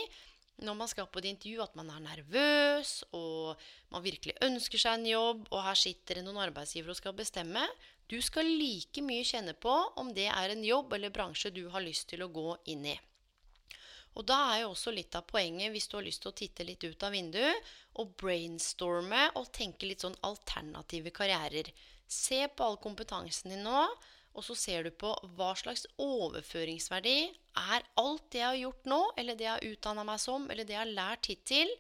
når 0.62 0.76
man 0.78 0.90
skal 0.90 1.08
på 1.10 1.22
et 1.22 1.30
intervju, 1.32 1.62
at 1.64 1.78
man 1.78 1.90
er 1.90 2.04
nervøs, 2.04 2.92
og 3.18 3.58
man 3.94 4.04
virkelig 4.06 4.36
ønsker 4.46 4.82
seg 4.82 5.00
en 5.00 5.08
jobb, 5.10 5.48
og 5.50 5.64
her 5.66 5.80
sitter 5.80 6.20
det 6.20 6.26
noen 6.28 6.42
arbeidsgivere 6.44 6.94
og 6.94 7.00
skal 7.00 7.16
bestemme. 7.18 7.64
Du 8.12 8.18
skal 8.20 8.44
like 8.44 9.00
mye 9.08 9.24
kjenne 9.24 9.54
på 9.56 9.72
om 10.02 10.10
det 10.12 10.28
er 10.28 10.52
en 10.52 10.66
jobb 10.68 10.98
eller 10.98 11.14
bransje 11.16 11.54
du 11.56 11.64
har 11.72 11.84
lyst 11.86 12.10
til 12.12 12.26
å 12.26 12.32
gå 12.34 12.50
inn 12.74 12.84
i. 12.92 12.98
Og 14.20 14.26
da 14.28 14.38
er 14.52 14.66
jo 14.66 14.74
også 14.74 14.92
litt 14.92 15.16
av 15.16 15.24
poenget, 15.30 15.72
hvis 15.72 15.88
du 15.88 15.96
har 15.96 16.04
lyst 16.04 16.26
til 16.26 16.34
å 16.34 16.36
titte 16.36 16.66
litt 16.68 16.84
ut 16.84 17.06
av 17.08 17.16
vinduet, 17.16 17.70
og 18.04 18.12
brainstorme 18.20 19.30
og 19.40 19.48
tenke 19.56 19.88
litt 19.88 20.04
sånn 20.04 20.18
alternative 20.28 21.14
karrierer. 21.16 21.72
Se 22.12 22.42
på 22.52 22.68
all 22.68 22.76
kompetansen 22.84 23.56
din 23.56 23.64
nå. 23.64 23.86
Og 24.32 24.46
så 24.48 24.56
ser 24.56 24.86
du 24.88 24.94
på 24.96 25.10
hva 25.36 25.50
slags 25.60 25.82
overføringsverdi 26.00 27.16
er 27.60 27.88
alt 28.00 28.30
det 28.32 28.40
jeg 28.40 28.48
har 28.48 28.60
gjort 28.62 28.86
nå, 28.88 29.00
eller 29.20 29.36
det 29.36 29.44
jeg 29.44 29.56
har 29.58 29.74
utdanna 29.74 30.06
meg 30.08 30.22
som, 30.24 30.46
eller 30.48 30.68
det 30.68 30.78
jeg 30.78 30.84
har 30.84 30.94
lært 31.00 31.28
hittil. 31.28 31.74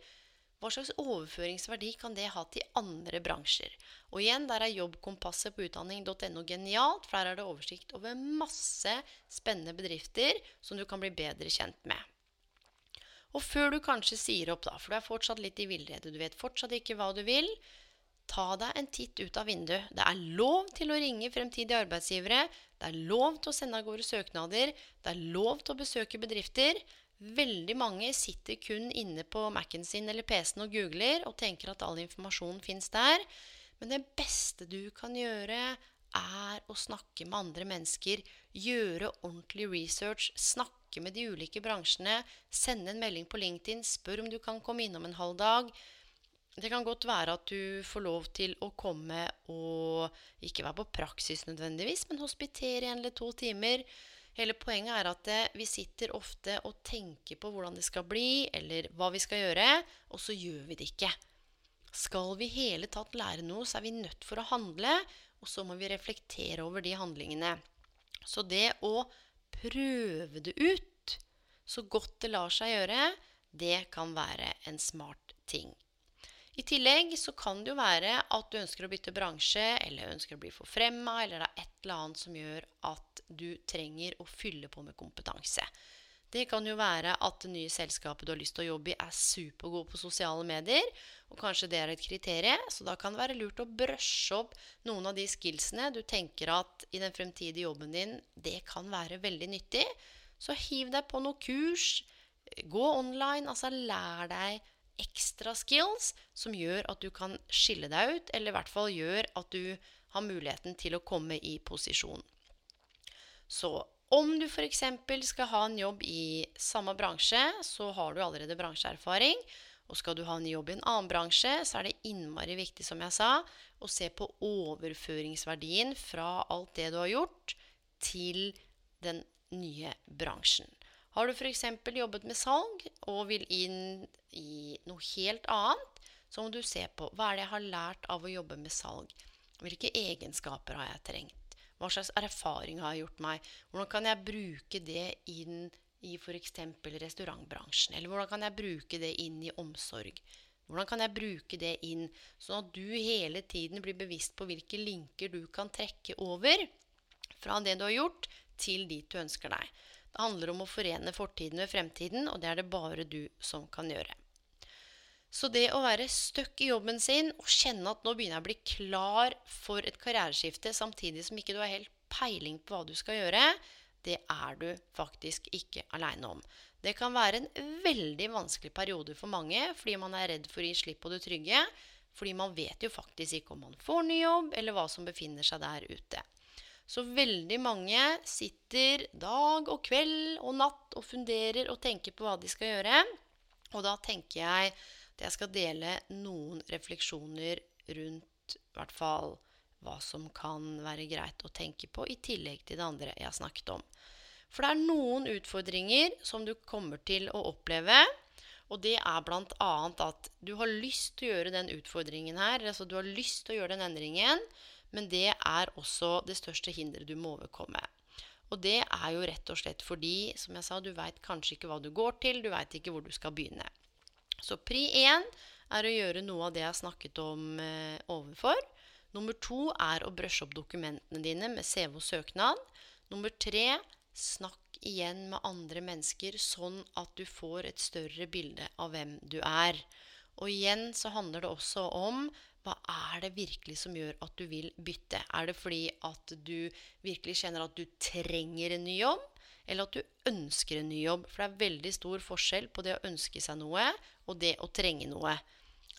Hva 0.61 0.69
slags 0.69 0.91
overføringsverdi 1.01 1.95
kan 1.97 2.13
det 2.13 2.27
ha 2.35 2.43
til 2.53 2.61
andre 2.77 3.17
bransjer? 3.25 3.73
Og 4.13 4.21
igjen, 4.21 4.45
der 4.45 4.61
er 4.61 4.75
jobbkompasset 4.75 5.55
på 5.55 5.65
utdanning.no 5.65 6.43
genialt, 6.45 7.07
for 7.09 7.17
der 7.17 7.31
er 7.31 7.39
det 7.39 7.47
oversikt 7.49 7.95
over 7.97 8.13
masse 8.13 8.93
spennende 9.25 9.73
bedrifter 9.73 10.37
som 10.61 10.77
du 10.77 10.85
kan 10.85 11.01
bli 11.01 11.09
bedre 11.17 11.49
kjent 11.49 11.81
med. 11.89 11.97
Og 13.33 13.41
før 13.41 13.73
du 13.73 13.79
kanskje 13.81 14.19
sier 14.19 14.51
opp, 14.53 14.61
da, 14.67 14.75
for 14.77 14.93
du 14.93 14.99
er 14.99 15.05
fortsatt 15.07 15.41
litt 15.41 15.57
i 15.63 15.69
villrede, 15.69 16.13
du 16.13 16.19
vet 16.21 16.37
fortsatt 16.37 16.75
ikke 16.77 16.97
hva 16.99 17.09
du 17.15 17.23
vil, 17.25 17.47
ta 18.31 18.53
deg 18.59 18.77
en 18.77 18.87
titt 18.93 19.19
ut 19.19 19.37
av 19.39 19.47
vinduet. 19.49 19.89
Det 19.91 20.03
er 20.05 20.19
lov 20.37 20.69
til 20.77 20.93
å 20.93 20.99
ringe 20.99 21.31
fremtidige 21.33 21.81
arbeidsgivere. 21.83 22.45
Det 22.79 22.89
er 22.91 22.99
lov 23.09 23.41
til 23.41 23.51
å 23.51 23.55
sende 23.55 23.79
av 23.79 23.87
gårde 23.87 24.05
søknader. 24.07 24.71
Det 25.01 25.11
er 25.11 25.23
lov 25.33 25.63
til 25.65 25.73
å 25.73 25.81
besøke 25.81 26.21
bedrifter. 26.21 26.79
Veldig 27.21 27.75
mange 27.77 28.09
sitter 28.17 28.57
kun 28.57 28.89
inne 28.97 29.21
på 29.29 29.43
Mac-en 29.53 29.85
sin 29.85 30.09
eller 30.09 30.25
PC-en 30.25 30.65
og 30.65 30.73
googler 30.73 31.27
og 31.29 31.37
tenker 31.37 31.69
at 31.69 31.83
all 31.85 31.99
informasjon 32.01 32.57
fins 32.65 32.89
der. 32.93 33.21
Men 33.77 33.93
det 33.93 34.01
beste 34.17 34.65
du 34.69 34.89
kan 34.97 35.13
gjøre, 35.17 35.75
er 36.17 36.59
å 36.67 36.75
snakke 36.75 37.25
med 37.27 37.37
andre 37.37 37.65
mennesker. 37.69 38.21
Gjøre 38.57 39.13
ordentlig 39.21 39.69
research. 39.71 40.31
Snakke 40.35 41.03
med 41.03 41.15
de 41.15 41.29
ulike 41.31 41.61
bransjene. 41.63 42.19
Sende 42.51 42.91
en 42.91 42.99
melding 42.99 43.27
på 43.29 43.39
LinkedIn. 43.39 43.85
Spør 43.87 44.25
om 44.25 44.29
du 44.31 44.39
kan 44.43 44.59
komme 44.63 44.85
innom 44.87 45.07
en 45.07 45.17
halv 45.19 45.37
dag. 45.39 45.71
Det 46.57 46.67
kan 46.73 46.83
godt 46.83 47.07
være 47.07 47.37
at 47.37 47.45
du 47.47 47.83
får 47.87 48.03
lov 48.03 48.27
til 48.35 48.57
å 48.59 48.73
komme 48.75 49.23
og 49.53 50.11
ikke 50.43 50.65
være 50.65 50.81
på 50.81 50.89
praksis 50.99 51.45
nødvendigvis, 51.47 52.09
men 52.09 52.19
hospitere 52.19 52.89
en 52.89 52.99
eller 52.99 53.15
to 53.15 53.29
timer. 53.39 53.85
Hele 54.37 54.55
poenget 54.55 54.95
er 54.95 55.09
at 55.11 55.29
eh, 55.31 55.49
vi 55.59 55.67
sitter 55.67 56.13
ofte 56.15 56.55
og 56.67 56.79
tenker 56.87 57.39
på 57.39 57.51
hvordan 57.51 57.75
det 57.75 57.83
skal 57.83 58.05
bli, 58.07 58.47
eller 58.53 58.87
hva 58.95 59.09
vi 59.11 59.19
skal 59.19 59.43
gjøre, 59.43 59.67
og 60.15 60.21
så 60.23 60.35
gjør 60.35 60.63
vi 60.69 60.77
det 60.79 60.87
ikke. 60.93 61.11
Skal 61.91 62.37
vi 62.39 62.47
hele 62.53 62.87
tatt 62.91 63.17
lære 63.19 63.43
noe, 63.43 63.65
så 63.67 63.79
er 63.79 63.85
vi 63.89 63.97
nødt 63.97 64.23
for 64.23 64.39
å 64.39 64.47
handle, 64.53 64.93
og 65.43 65.49
så 65.51 65.65
må 65.67 65.75
vi 65.79 65.89
reflektere 65.91 66.63
over 66.63 66.83
de 66.85 66.95
handlingene. 66.95 67.57
Så 68.23 68.45
det 68.47 68.69
å 68.87 69.03
prøve 69.51 70.39
det 70.39 70.55
ut 70.55 71.17
så 71.67 71.83
godt 71.91 72.21
det 72.23 72.31
lar 72.31 72.51
seg 72.53 72.71
gjøre, 72.71 73.11
det 73.51 73.89
kan 73.91 74.13
være 74.15 74.53
en 74.69 74.79
smart 74.79 75.35
ting. 75.49 75.73
I 76.59 76.63
tillegg 76.67 77.13
så 77.19 77.31
kan 77.37 77.61
det 77.63 77.71
jo 77.71 77.77
være 77.79 78.17
at 78.27 78.51
du 78.51 78.57
ønsker 78.59 78.85
å 78.85 78.91
bytte 78.91 79.13
bransje, 79.15 79.63
eller 79.85 80.11
ønsker 80.11 80.35
å 80.35 80.41
bli 80.41 80.51
forfremma, 80.51 81.21
eller 81.23 81.39
det 81.39 81.47
er 81.47 81.63
et 81.63 81.85
eller 81.85 82.03
annet 82.03 82.19
som 82.19 82.35
gjør 82.35 82.67
at 82.89 83.21
du 83.27 83.49
trenger 83.69 84.17
å 84.19 84.27
fylle 84.27 84.67
på 84.71 84.83
med 84.83 84.97
kompetanse. 84.99 85.63
Det 86.31 86.45
kan 86.47 86.63
jo 86.67 86.77
være 86.79 87.17
at 87.27 87.41
det 87.43 87.49
nye 87.51 87.71
selskapet 87.71 88.27
du 88.27 88.31
har 88.31 88.39
lyst 88.39 88.55
til 88.55 88.63
å 88.63 88.73
jobbe 88.73 88.93
i, 88.93 88.97
er 88.99 89.15
supergod 89.15 89.89
på 89.91 89.99
sosiale 89.99 90.45
medier. 90.47 90.85
Og 91.31 91.39
kanskje 91.39 91.67
det 91.71 91.79
er 91.81 91.91
et 91.91 92.03
kriterium, 92.03 92.63
så 92.71 92.87
da 92.87 92.95
kan 92.99 93.15
det 93.15 93.19
være 93.19 93.35
lurt 93.39 93.59
å 93.59 93.67
brushe 93.67 94.37
opp 94.37 94.55
noen 94.87 95.09
av 95.11 95.17
de 95.17 95.25
skillsene 95.27 95.89
du 95.91 95.99
tenker 96.07 96.51
at 96.55 96.87
i 96.95 97.03
den 97.03 97.15
fremtidige 97.15 97.67
jobben 97.67 97.91
din, 97.95 98.15
det 98.35 98.61
kan 98.67 98.87
være 98.91 99.19
veldig 99.23 99.51
nyttig. 99.51 99.83
Så 100.39 100.55
hiv 100.67 100.91
deg 100.91 101.07
på 101.11 101.19
noen 101.19 101.39
kurs, 101.43 102.01
gå 102.63 102.85
online, 102.95 103.51
altså 103.51 103.71
lær 103.71 104.31
deg 104.31 104.70
ekstra 105.01 105.55
skills 105.57 106.11
som 106.37 106.55
gjør 106.55 106.87
at 106.91 107.01
du 107.03 107.09
kan 107.13 107.35
skille 107.51 107.89
deg 107.91 108.15
ut, 108.15 108.31
eller 108.33 108.51
i 108.51 108.55
hvert 108.55 108.71
fall 108.71 108.91
gjør 108.93 109.27
at 109.41 109.49
du 109.53 109.75
har 110.11 110.25
muligheten 110.25 110.75
til 110.79 110.97
å 110.97 111.03
komme 111.03 111.37
i 111.37 111.57
posisjon. 111.63 112.21
Så 113.51 113.73
om 114.11 114.33
du 114.39 114.45
f.eks. 114.47 114.83
skal 115.23 115.47
ha 115.53 115.65
en 115.65 115.77
jobb 115.79 116.01
i 116.03 116.43
samme 116.59 116.95
bransje, 116.99 117.39
så 117.63 117.91
har 117.95 118.13
du 118.13 118.23
allerede 118.23 118.57
bransjeerfaring. 118.59 119.39
Og 119.91 119.99
skal 119.99 120.15
du 120.15 120.23
ha 120.27 120.35
en 120.39 120.47
jobb 120.47 120.69
i 120.71 120.75
en 120.77 120.85
annen 120.87 121.07
bransje, 121.11 121.51
så 121.67 121.79
er 121.79 121.89
det 121.89 122.07
innmari 122.07 122.57
viktig, 122.59 122.83
som 122.83 122.99
jeg 123.03 123.15
sa, 123.15 123.31
å 123.79 123.89
se 123.91 124.07
på 124.15 124.27
overføringsverdien 124.47 125.95
fra 125.99 126.45
alt 126.51 126.75
det 126.79 126.89
du 126.93 126.99
har 126.99 127.11
gjort, 127.11 127.55
til 128.03 128.51
den 129.03 129.23
nye 129.55 129.91
bransjen. 130.05 130.67
Har 131.15 131.27
du 131.27 131.33
f.eks. 131.33 131.65
jobbet 131.95 132.23
med 132.23 132.37
salg 132.39 132.85
og 133.11 133.25
vil 133.27 133.43
inn 133.51 134.05
i 134.39 134.77
noe 134.87 135.03
helt 135.11 135.47
annet, 135.51 135.99
så 136.31 136.43
må 136.43 136.51
du 136.53 136.61
se 136.63 136.85
på 136.95 137.09
hva 137.11 137.31
er 137.31 137.41
det 137.41 137.43
jeg 137.43 137.51
har 137.51 137.67
lært 137.73 138.07
av 138.13 138.23
å 138.23 138.31
jobbe 138.31 138.55
med 138.61 138.71
salg. 138.71 139.11
Hvilke 139.59 139.91
egenskaper 139.91 140.79
har 140.79 140.87
jeg 140.93 141.03
trengt? 141.09 141.57
Hva 141.81 141.89
slags 141.91 142.13
erfaring 142.15 142.79
har 142.79 142.95
jeg 142.95 143.03
gjort 143.03 143.23
meg? 143.25 143.51
Hvordan 143.71 143.89
kan 143.91 144.07
jeg 144.07 144.23
bruke 144.29 144.81
det 144.87 145.07
inn 145.33 145.65
i 146.07 146.15
f.eks. 146.15 146.55
restaurantbransjen? 147.03 147.97
Eller 147.97 148.07
hvordan 148.07 148.31
kan 148.31 148.47
jeg 148.47 148.57
bruke 148.61 149.01
det 149.01 149.11
inn 149.21 149.43
i 149.43 149.51
omsorg? 149.59 150.23
Hvordan 150.71 150.87
kan 150.87 151.03
jeg 151.03 151.15
bruke 151.17 151.59
det 151.59 151.73
inn 151.83 152.05
sånn 152.39 152.63
at 152.63 152.71
du 152.71 152.85
hele 152.93 153.43
tiden 153.51 153.83
blir 153.83 153.97
bevisst 153.99 154.37
på 154.39 154.47
hvilke 154.47 154.79
linker 154.79 155.33
du 155.33 155.41
kan 155.51 155.73
trekke 155.73 156.15
over 156.23 156.63
fra 157.41 157.59
det 157.65 157.75
du 157.75 157.83
har 157.89 157.97
gjort, 157.97 158.29
til 158.61 158.85
dit 158.87 159.09
du 159.11 159.19
ønsker 159.19 159.51
deg? 159.51 159.81
Det 160.11 160.21
handler 160.21 160.51
om 160.51 160.63
å 160.63 160.69
forene 160.69 161.13
fortiden 161.15 161.61
med 161.61 161.71
fremtiden, 161.71 162.27
og 162.27 162.41
det 162.41 162.49
er 162.51 162.59
det 162.59 162.67
bare 162.71 163.07
du 163.07 163.23
som 163.39 163.67
kan 163.71 163.89
gjøre. 163.91 164.17
Så 165.31 165.47
det 165.47 165.69
å 165.71 165.79
være 165.79 166.09
stuck 166.11 166.59
i 166.59 166.67
jobben 166.73 166.99
sin 166.99 167.31
og 167.37 167.47
kjenne 167.47 167.93
at 167.93 168.01
nå 168.03 168.11
begynner 168.17 168.35
jeg 168.35 168.43
å 168.43 168.47
bli 168.49 168.57
klar 168.67 169.35
for 169.47 169.85
et 169.87 169.99
karriereskifte, 170.01 170.73
samtidig 170.75 171.23
som 171.23 171.39
ikke 171.39 171.55
du 171.55 171.61
har 171.63 171.71
helt 171.71 171.93
peiling 172.11 172.59
på 172.59 172.75
hva 172.75 172.83
du 172.87 172.91
skal 172.99 173.21
gjøre, 173.21 173.45
det 174.03 174.17
er 174.19 174.59
du 174.59 174.67
faktisk 174.97 175.47
ikke 175.55 175.85
aleine 175.95 176.33
om. 176.35 176.43
Det 176.81 176.95
kan 176.97 177.13
være 177.13 177.43
en 177.45 177.71
veldig 177.85 178.27
vanskelig 178.33 178.73
periode 178.73 179.15
for 179.15 179.31
mange 179.31 179.61
fordi 179.77 179.95
man 180.01 180.17
er 180.17 180.33
redd 180.33 180.49
for 180.51 180.65
å 180.65 180.67
gi 180.67 180.79
slipp 180.81 180.99
på 181.03 181.13
det 181.13 181.21
trygge. 181.23 181.63
Fordi 182.11 182.33
man 182.35 182.51
vet 182.51 182.83
jo 182.83 182.89
faktisk 182.91 183.37
ikke 183.37 183.53
om 183.55 183.61
man 183.69 183.75
får 183.79 184.01
ny 184.03 184.17
jobb, 184.19 184.49
eller 184.59 184.75
hva 184.75 184.83
som 184.91 185.05
befinner 185.07 185.47
seg 185.47 185.61
der 185.63 185.85
ute. 185.87 186.23
Så 186.91 187.05
veldig 187.07 187.55
mange 187.63 187.99
sitter 188.27 189.05
dag 189.15 189.69
og 189.71 189.79
kveld 189.85 190.41
og 190.43 190.57
natt 190.59 190.97
og 190.99 191.05
funderer 191.07 191.69
og 191.71 191.79
tenker 191.83 192.11
på 192.11 192.25
hva 192.25 192.33
de 192.41 192.49
skal 192.51 192.73
gjøre. 192.73 193.03
Og 193.71 193.85
da 193.85 193.93
tenker 194.03 194.41
jeg 194.41 194.73
at 194.73 195.23
jeg 195.23 195.35
skal 195.37 195.53
dele 195.53 195.93
noen 196.17 196.59
refleksjoner 196.67 197.61
rundt 197.95 198.57
hvert 198.75 198.91
fall 198.91 199.37
hva 199.81 199.95
som 200.03 200.27
kan 200.35 200.65
være 200.83 201.07
greit 201.09 201.45
å 201.47 201.53
tenke 201.55 201.87
på, 201.87 202.05
i 202.05 202.19
tillegg 202.21 202.65
til 202.67 202.77
det 202.77 202.85
andre 202.85 203.15
jeg 203.15 203.25
har 203.29 203.37
snakket 203.39 203.71
om. 203.77 203.85
For 204.51 204.65
det 204.65 204.73
er 204.73 204.83
noen 204.83 205.29
utfordringer 205.31 206.17
som 206.27 206.43
du 206.45 206.53
kommer 206.67 206.99
til 207.07 207.29
å 207.31 207.45
oppleve. 207.53 208.03
Og 208.71 208.83
det 208.83 208.97
er 208.99 209.23
bl.a. 209.27 209.71
at 210.05 210.29
du 210.43 210.53
har 210.59 210.69
lyst 210.69 211.15
til 211.19 211.29
å 211.29 211.33
gjøre 211.33 211.55
den 211.55 211.71
utfordringen 211.73 212.37
her. 212.39 212.67
altså 212.67 212.85
Du 212.87 212.97
har 212.99 213.07
lyst 213.07 213.45
til 213.45 213.55
å 213.55 213.61
gjøre 213.61 213.77
den 213.77 213.87
endringen, 213.87 214.43
men 214.91 215.09
det 215.11 215.29
er 215.33 215.71
også 215.79 216.19
det 216.27 216.37
største 216.39 216.73
hinderet 216.75 217.09
du 217.09 217.15
må 217.19 217.35
overkomme. 217.37 217.81
Og 218.51 218.59
det 218.59 218.81
er 218.83 219.09
jo 219.15 219.23
rett 219.23 219.53
og 219.53 219.59
slett 219.59 219.83
fordi, 219.85 220.33
som 220.35 220.57
jeg 220.57 220.67
sa, 220.67 220.79
du 220.83 220.91
veit 220.95 221.21
kanskje 221.23 221.55
ikke 221.55 221.69
hva 221.71 221.79
du 221.79 221.89
går 221.95 222.17
til, 222.23 222.41
du 222.43 222.49
veit 222.51 222.75
ikke 222.75 222.91
hvor 222.91 223.05
du 223.05 223.11
skal 223.15 223.31
begynne. 223.35 223.67
Så 224.43 224.57
pri 224.59 224.87
én 225.05 225.23
er 225.71 225.87
å 225.87 225.93
gjøre 225.93 226.23
noe 226.25 226.49
av 226.49 226.55
det 226.55 226.63
jeg 226.65 226.71
har 226.71 226.79
snakket 226.81 227.21
om 227.23 227.61
eh, 227.63 227.97
overfor. 228.11 228.59
Nummer 229.15 229.35
to 229.43 229.69
er 229.75 230.03
å 230.03 230.11
brøsje 230.15 230.45
opp 230.45 230.55
dokumentene 230.55 231.23
dine 231.23 231.51
med 231.53 231.67
CV 231.67 231.99
og 231.99 232.03
søknad. 232.03 232.59
Nummer 233.11 233.31
tre 233.31 233.79
snakk 234.15 234.79
igjen 234.81 235.29
med 235.31 235.43
andre 235.47 235.83
mennesker, 235.85 236.35
sånn 236.39 236.81
at 236.99 237.11
du 237.15 237.23
får 237.27 237.69
et 237.69 237.79
større 237.79 238.27
bilde 238.31 238.67
av 238.81 238.95
hvem 238.95 239.17
du 239.21 239.39
er. 239.45 239.79
Og 240.41 240.49
igjen 240.51 240.89
så 240.97 241.11
handler 241.13 241.45
det 241.45 241.51
også 241.51 241.85
om 241.95 242.25
hva 242.61 242.75
er 243.11 243.23
det 243.23 243.33
virkelig 243.35 243.79
som 243.81 243.95
gjør 243.97 244.19
at 244.21 244.33
du 244.37 244.45
vil 244.49 244.69
bytte? 244.77 245.21
Er 245.33 245.49
det 245.49 245.57
fordi 245.57 245.87
at 246.07 246.33
du 246.45 246.69
virkelig 247.01 247.39
kjenner 247.41 247.65
at 247.65 247.77
du 247.77 247.85
trenger 247.99 248.77
en 248.77 248.85
ny 248.85 248.99
jobb? 249.01 249.27
eller 249.71 249.87
at 249.87 249.95
du 249.95 250.31
ønsker 250.31 250.81
en 250.81 250.89
ny 250.91 251.03
jobb. 251.05 251.27
For 251.29 251.43
det 251.43 251.47
er 251.47 251.61
veldig 251.61 251.93
stor 251.95 252.23
forskjell 252.23 252.69
på 252.73 252.83
det 252.85 252.97
å 252.97 253.05
ønske 253.07 253.41
seg 253.43 253.59
noe 253.61 253.85
og 254.27 254.39
det 254.41 254.55
å 254.63 254.69
trenge 254.73 255.07
noe. 255.11 255.35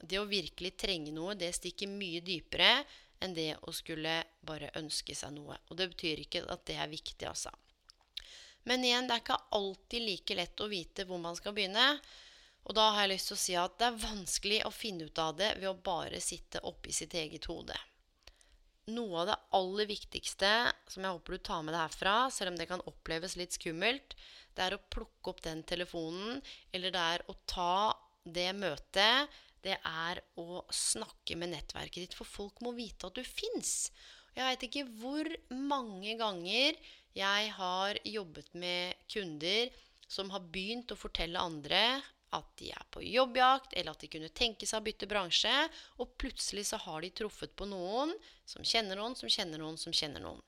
Det 0.02 0.18
å 0.18 0.28
virkelig 0.28 0.74
trenge 0.80 1.12
noe, 1.14 1.36
det 1.38 1.52
stikker 1.56 1.90
mye 1.90 2.22
dypere 2.24 2.82
enn 3.22 3.36
det 3.36 3.52
å 3.62 3.74
skulle 3.74 4.16
bare 4.42 4.72
ønske 4.80 5.14
seg 5.14 5.34
noe. 5.36 5.56
Og 5.70 5.78
det 5.78 5.88
betyr 5.92 6.24
ikke 6.24 6.42
at 6.50 6.66
det 6.66 6.78
er 6.82 6.90
viktig, 6.90 7.28
altså. 7.28 7.52
Men 8.66 8.84
igjen, 8.86 9.08
det 9.08 9.14
er 9.14 9.22
ikke 9.24 9.40
alltid 9.58 10.04
like 10.06 10.36
lett 10.38 10.62
å 10.62 10.70
vite 10.70 11.06
hvor 11.06 11.22
man 11.22 11.38
skal 11.38 11.54
begynne. 11.54 11.86
Og 12.62 12.76
da 12.78 12.90
har 12.94 13.04
jeg 13.04 13.14
lyst 13.14 13.32
til 13.32 13.38
å 13.38 13.42
si 13.44 13.56
at 13.58 13.78
det 13.80 13.88
er 13.88 14.02
vanskelig 14.04 14.60
å 14.66 14.74
finne 14.74 15.08
ut 15.08 15.22
av 15.22 15.34
det 15.40 15.54
ved 15.58 15.70
å 15.70 15.78
bare 15.78 16.20
sitte 16.22 16.62
oppi 16.68 16.94
sitt 16.94 17.14
eget 17.18 17.50
hode 17.50 17.74
noe 18.90 19.20
av 19.22 19.28
det 19.30 19.36
aller 19.58 19.86
viktigste 19.86 20.50
som 20.90 21.04
jeg 21.04 21.14
håper 21.14 21.36
du 21.36 21.42
tar 21.46 21.62
med 21.62 21.74
deg 21.74 21.84
herfra, 21.84 22.14
selv 22.34 22.52
om 22.52 22.58
det 22.58 22.68
kan 22.70 22.82
oppleves 22.90 23.36
litt 23.38 23.54
skummelt, 23.54 24.16
det 24.56 24.64
er 24.64 24.76
å 24.76 24.82
plukke 24.92 25.32
opp 25.32 25.42
den 25.44 25.62
telefonen, 25.66 26.40
eller 26.74 26.94
det 26.94 27.04
er 27.14 27.24
å 27.30 27.36
ta 27.48 27.92
det 28.24 28.50
møtet. 28.56 29.30
Det 29.62 29.76
er 29.78 30.18
å 30.42 30.64
snakke 30.74 31.36
med 31.38 31.52
nettverket 31.52 32.00
ditt, 32.02 32.16
for 32.18 32.26
folk 32.26 32.58
må 32.66 32.72
vite 32.74 33.06
at 33.06 33.14
du 33.14 33.22
fins. 33.22 33.92
Jeg 34.34 34.48
veit 34.48 34.66
ikke 34.66 34.88
hvor 34.98 35.28
mange 35.54 36.16
ganger 36.18 36.74
jeg 37.14 37.52
har 37.54 38.00
jobbet 38.08 38.50
med 38.58 38.98
kunder 39.12 39.70
som 40.10 40.32
har 40.34 40.42
begynt 40.52 40.92
å 40.92 40.98
fortelle 40.98 41.40
andre 41.40 42.02
at 42.36 42.48
de 42.60 42.70
er 42.72 42.84
på 42.94 43.02
jobbjakt, 43.04 43.74
eller 43.76 43.94
at 43.94 44.02
de 44.02 44.10
kunne 44.12 44.30
tenke 44.32 44.68
seg 44.68 44.80
å 44.80 44.86
bytte 44.86 45.08
bransje. 45.10 45.52
Og 46.00 46.14
plutselig 46.20 46.66
så 46.70 46.80
har 46.84 47.02
de 47.04 47.12
truffet 47.22 47.54
på 47.56 47.68
noen 47.68 48.14
som 48.48 48.64
kjenner 48.66 48.98
noen, 48.98 49.16
som 49.18 49.30
kjenner 49.32 49.62
noen, 49.62 49.78
som 49.80 49.94
kjenner 49.96 50.24
noen. 50.24 50.40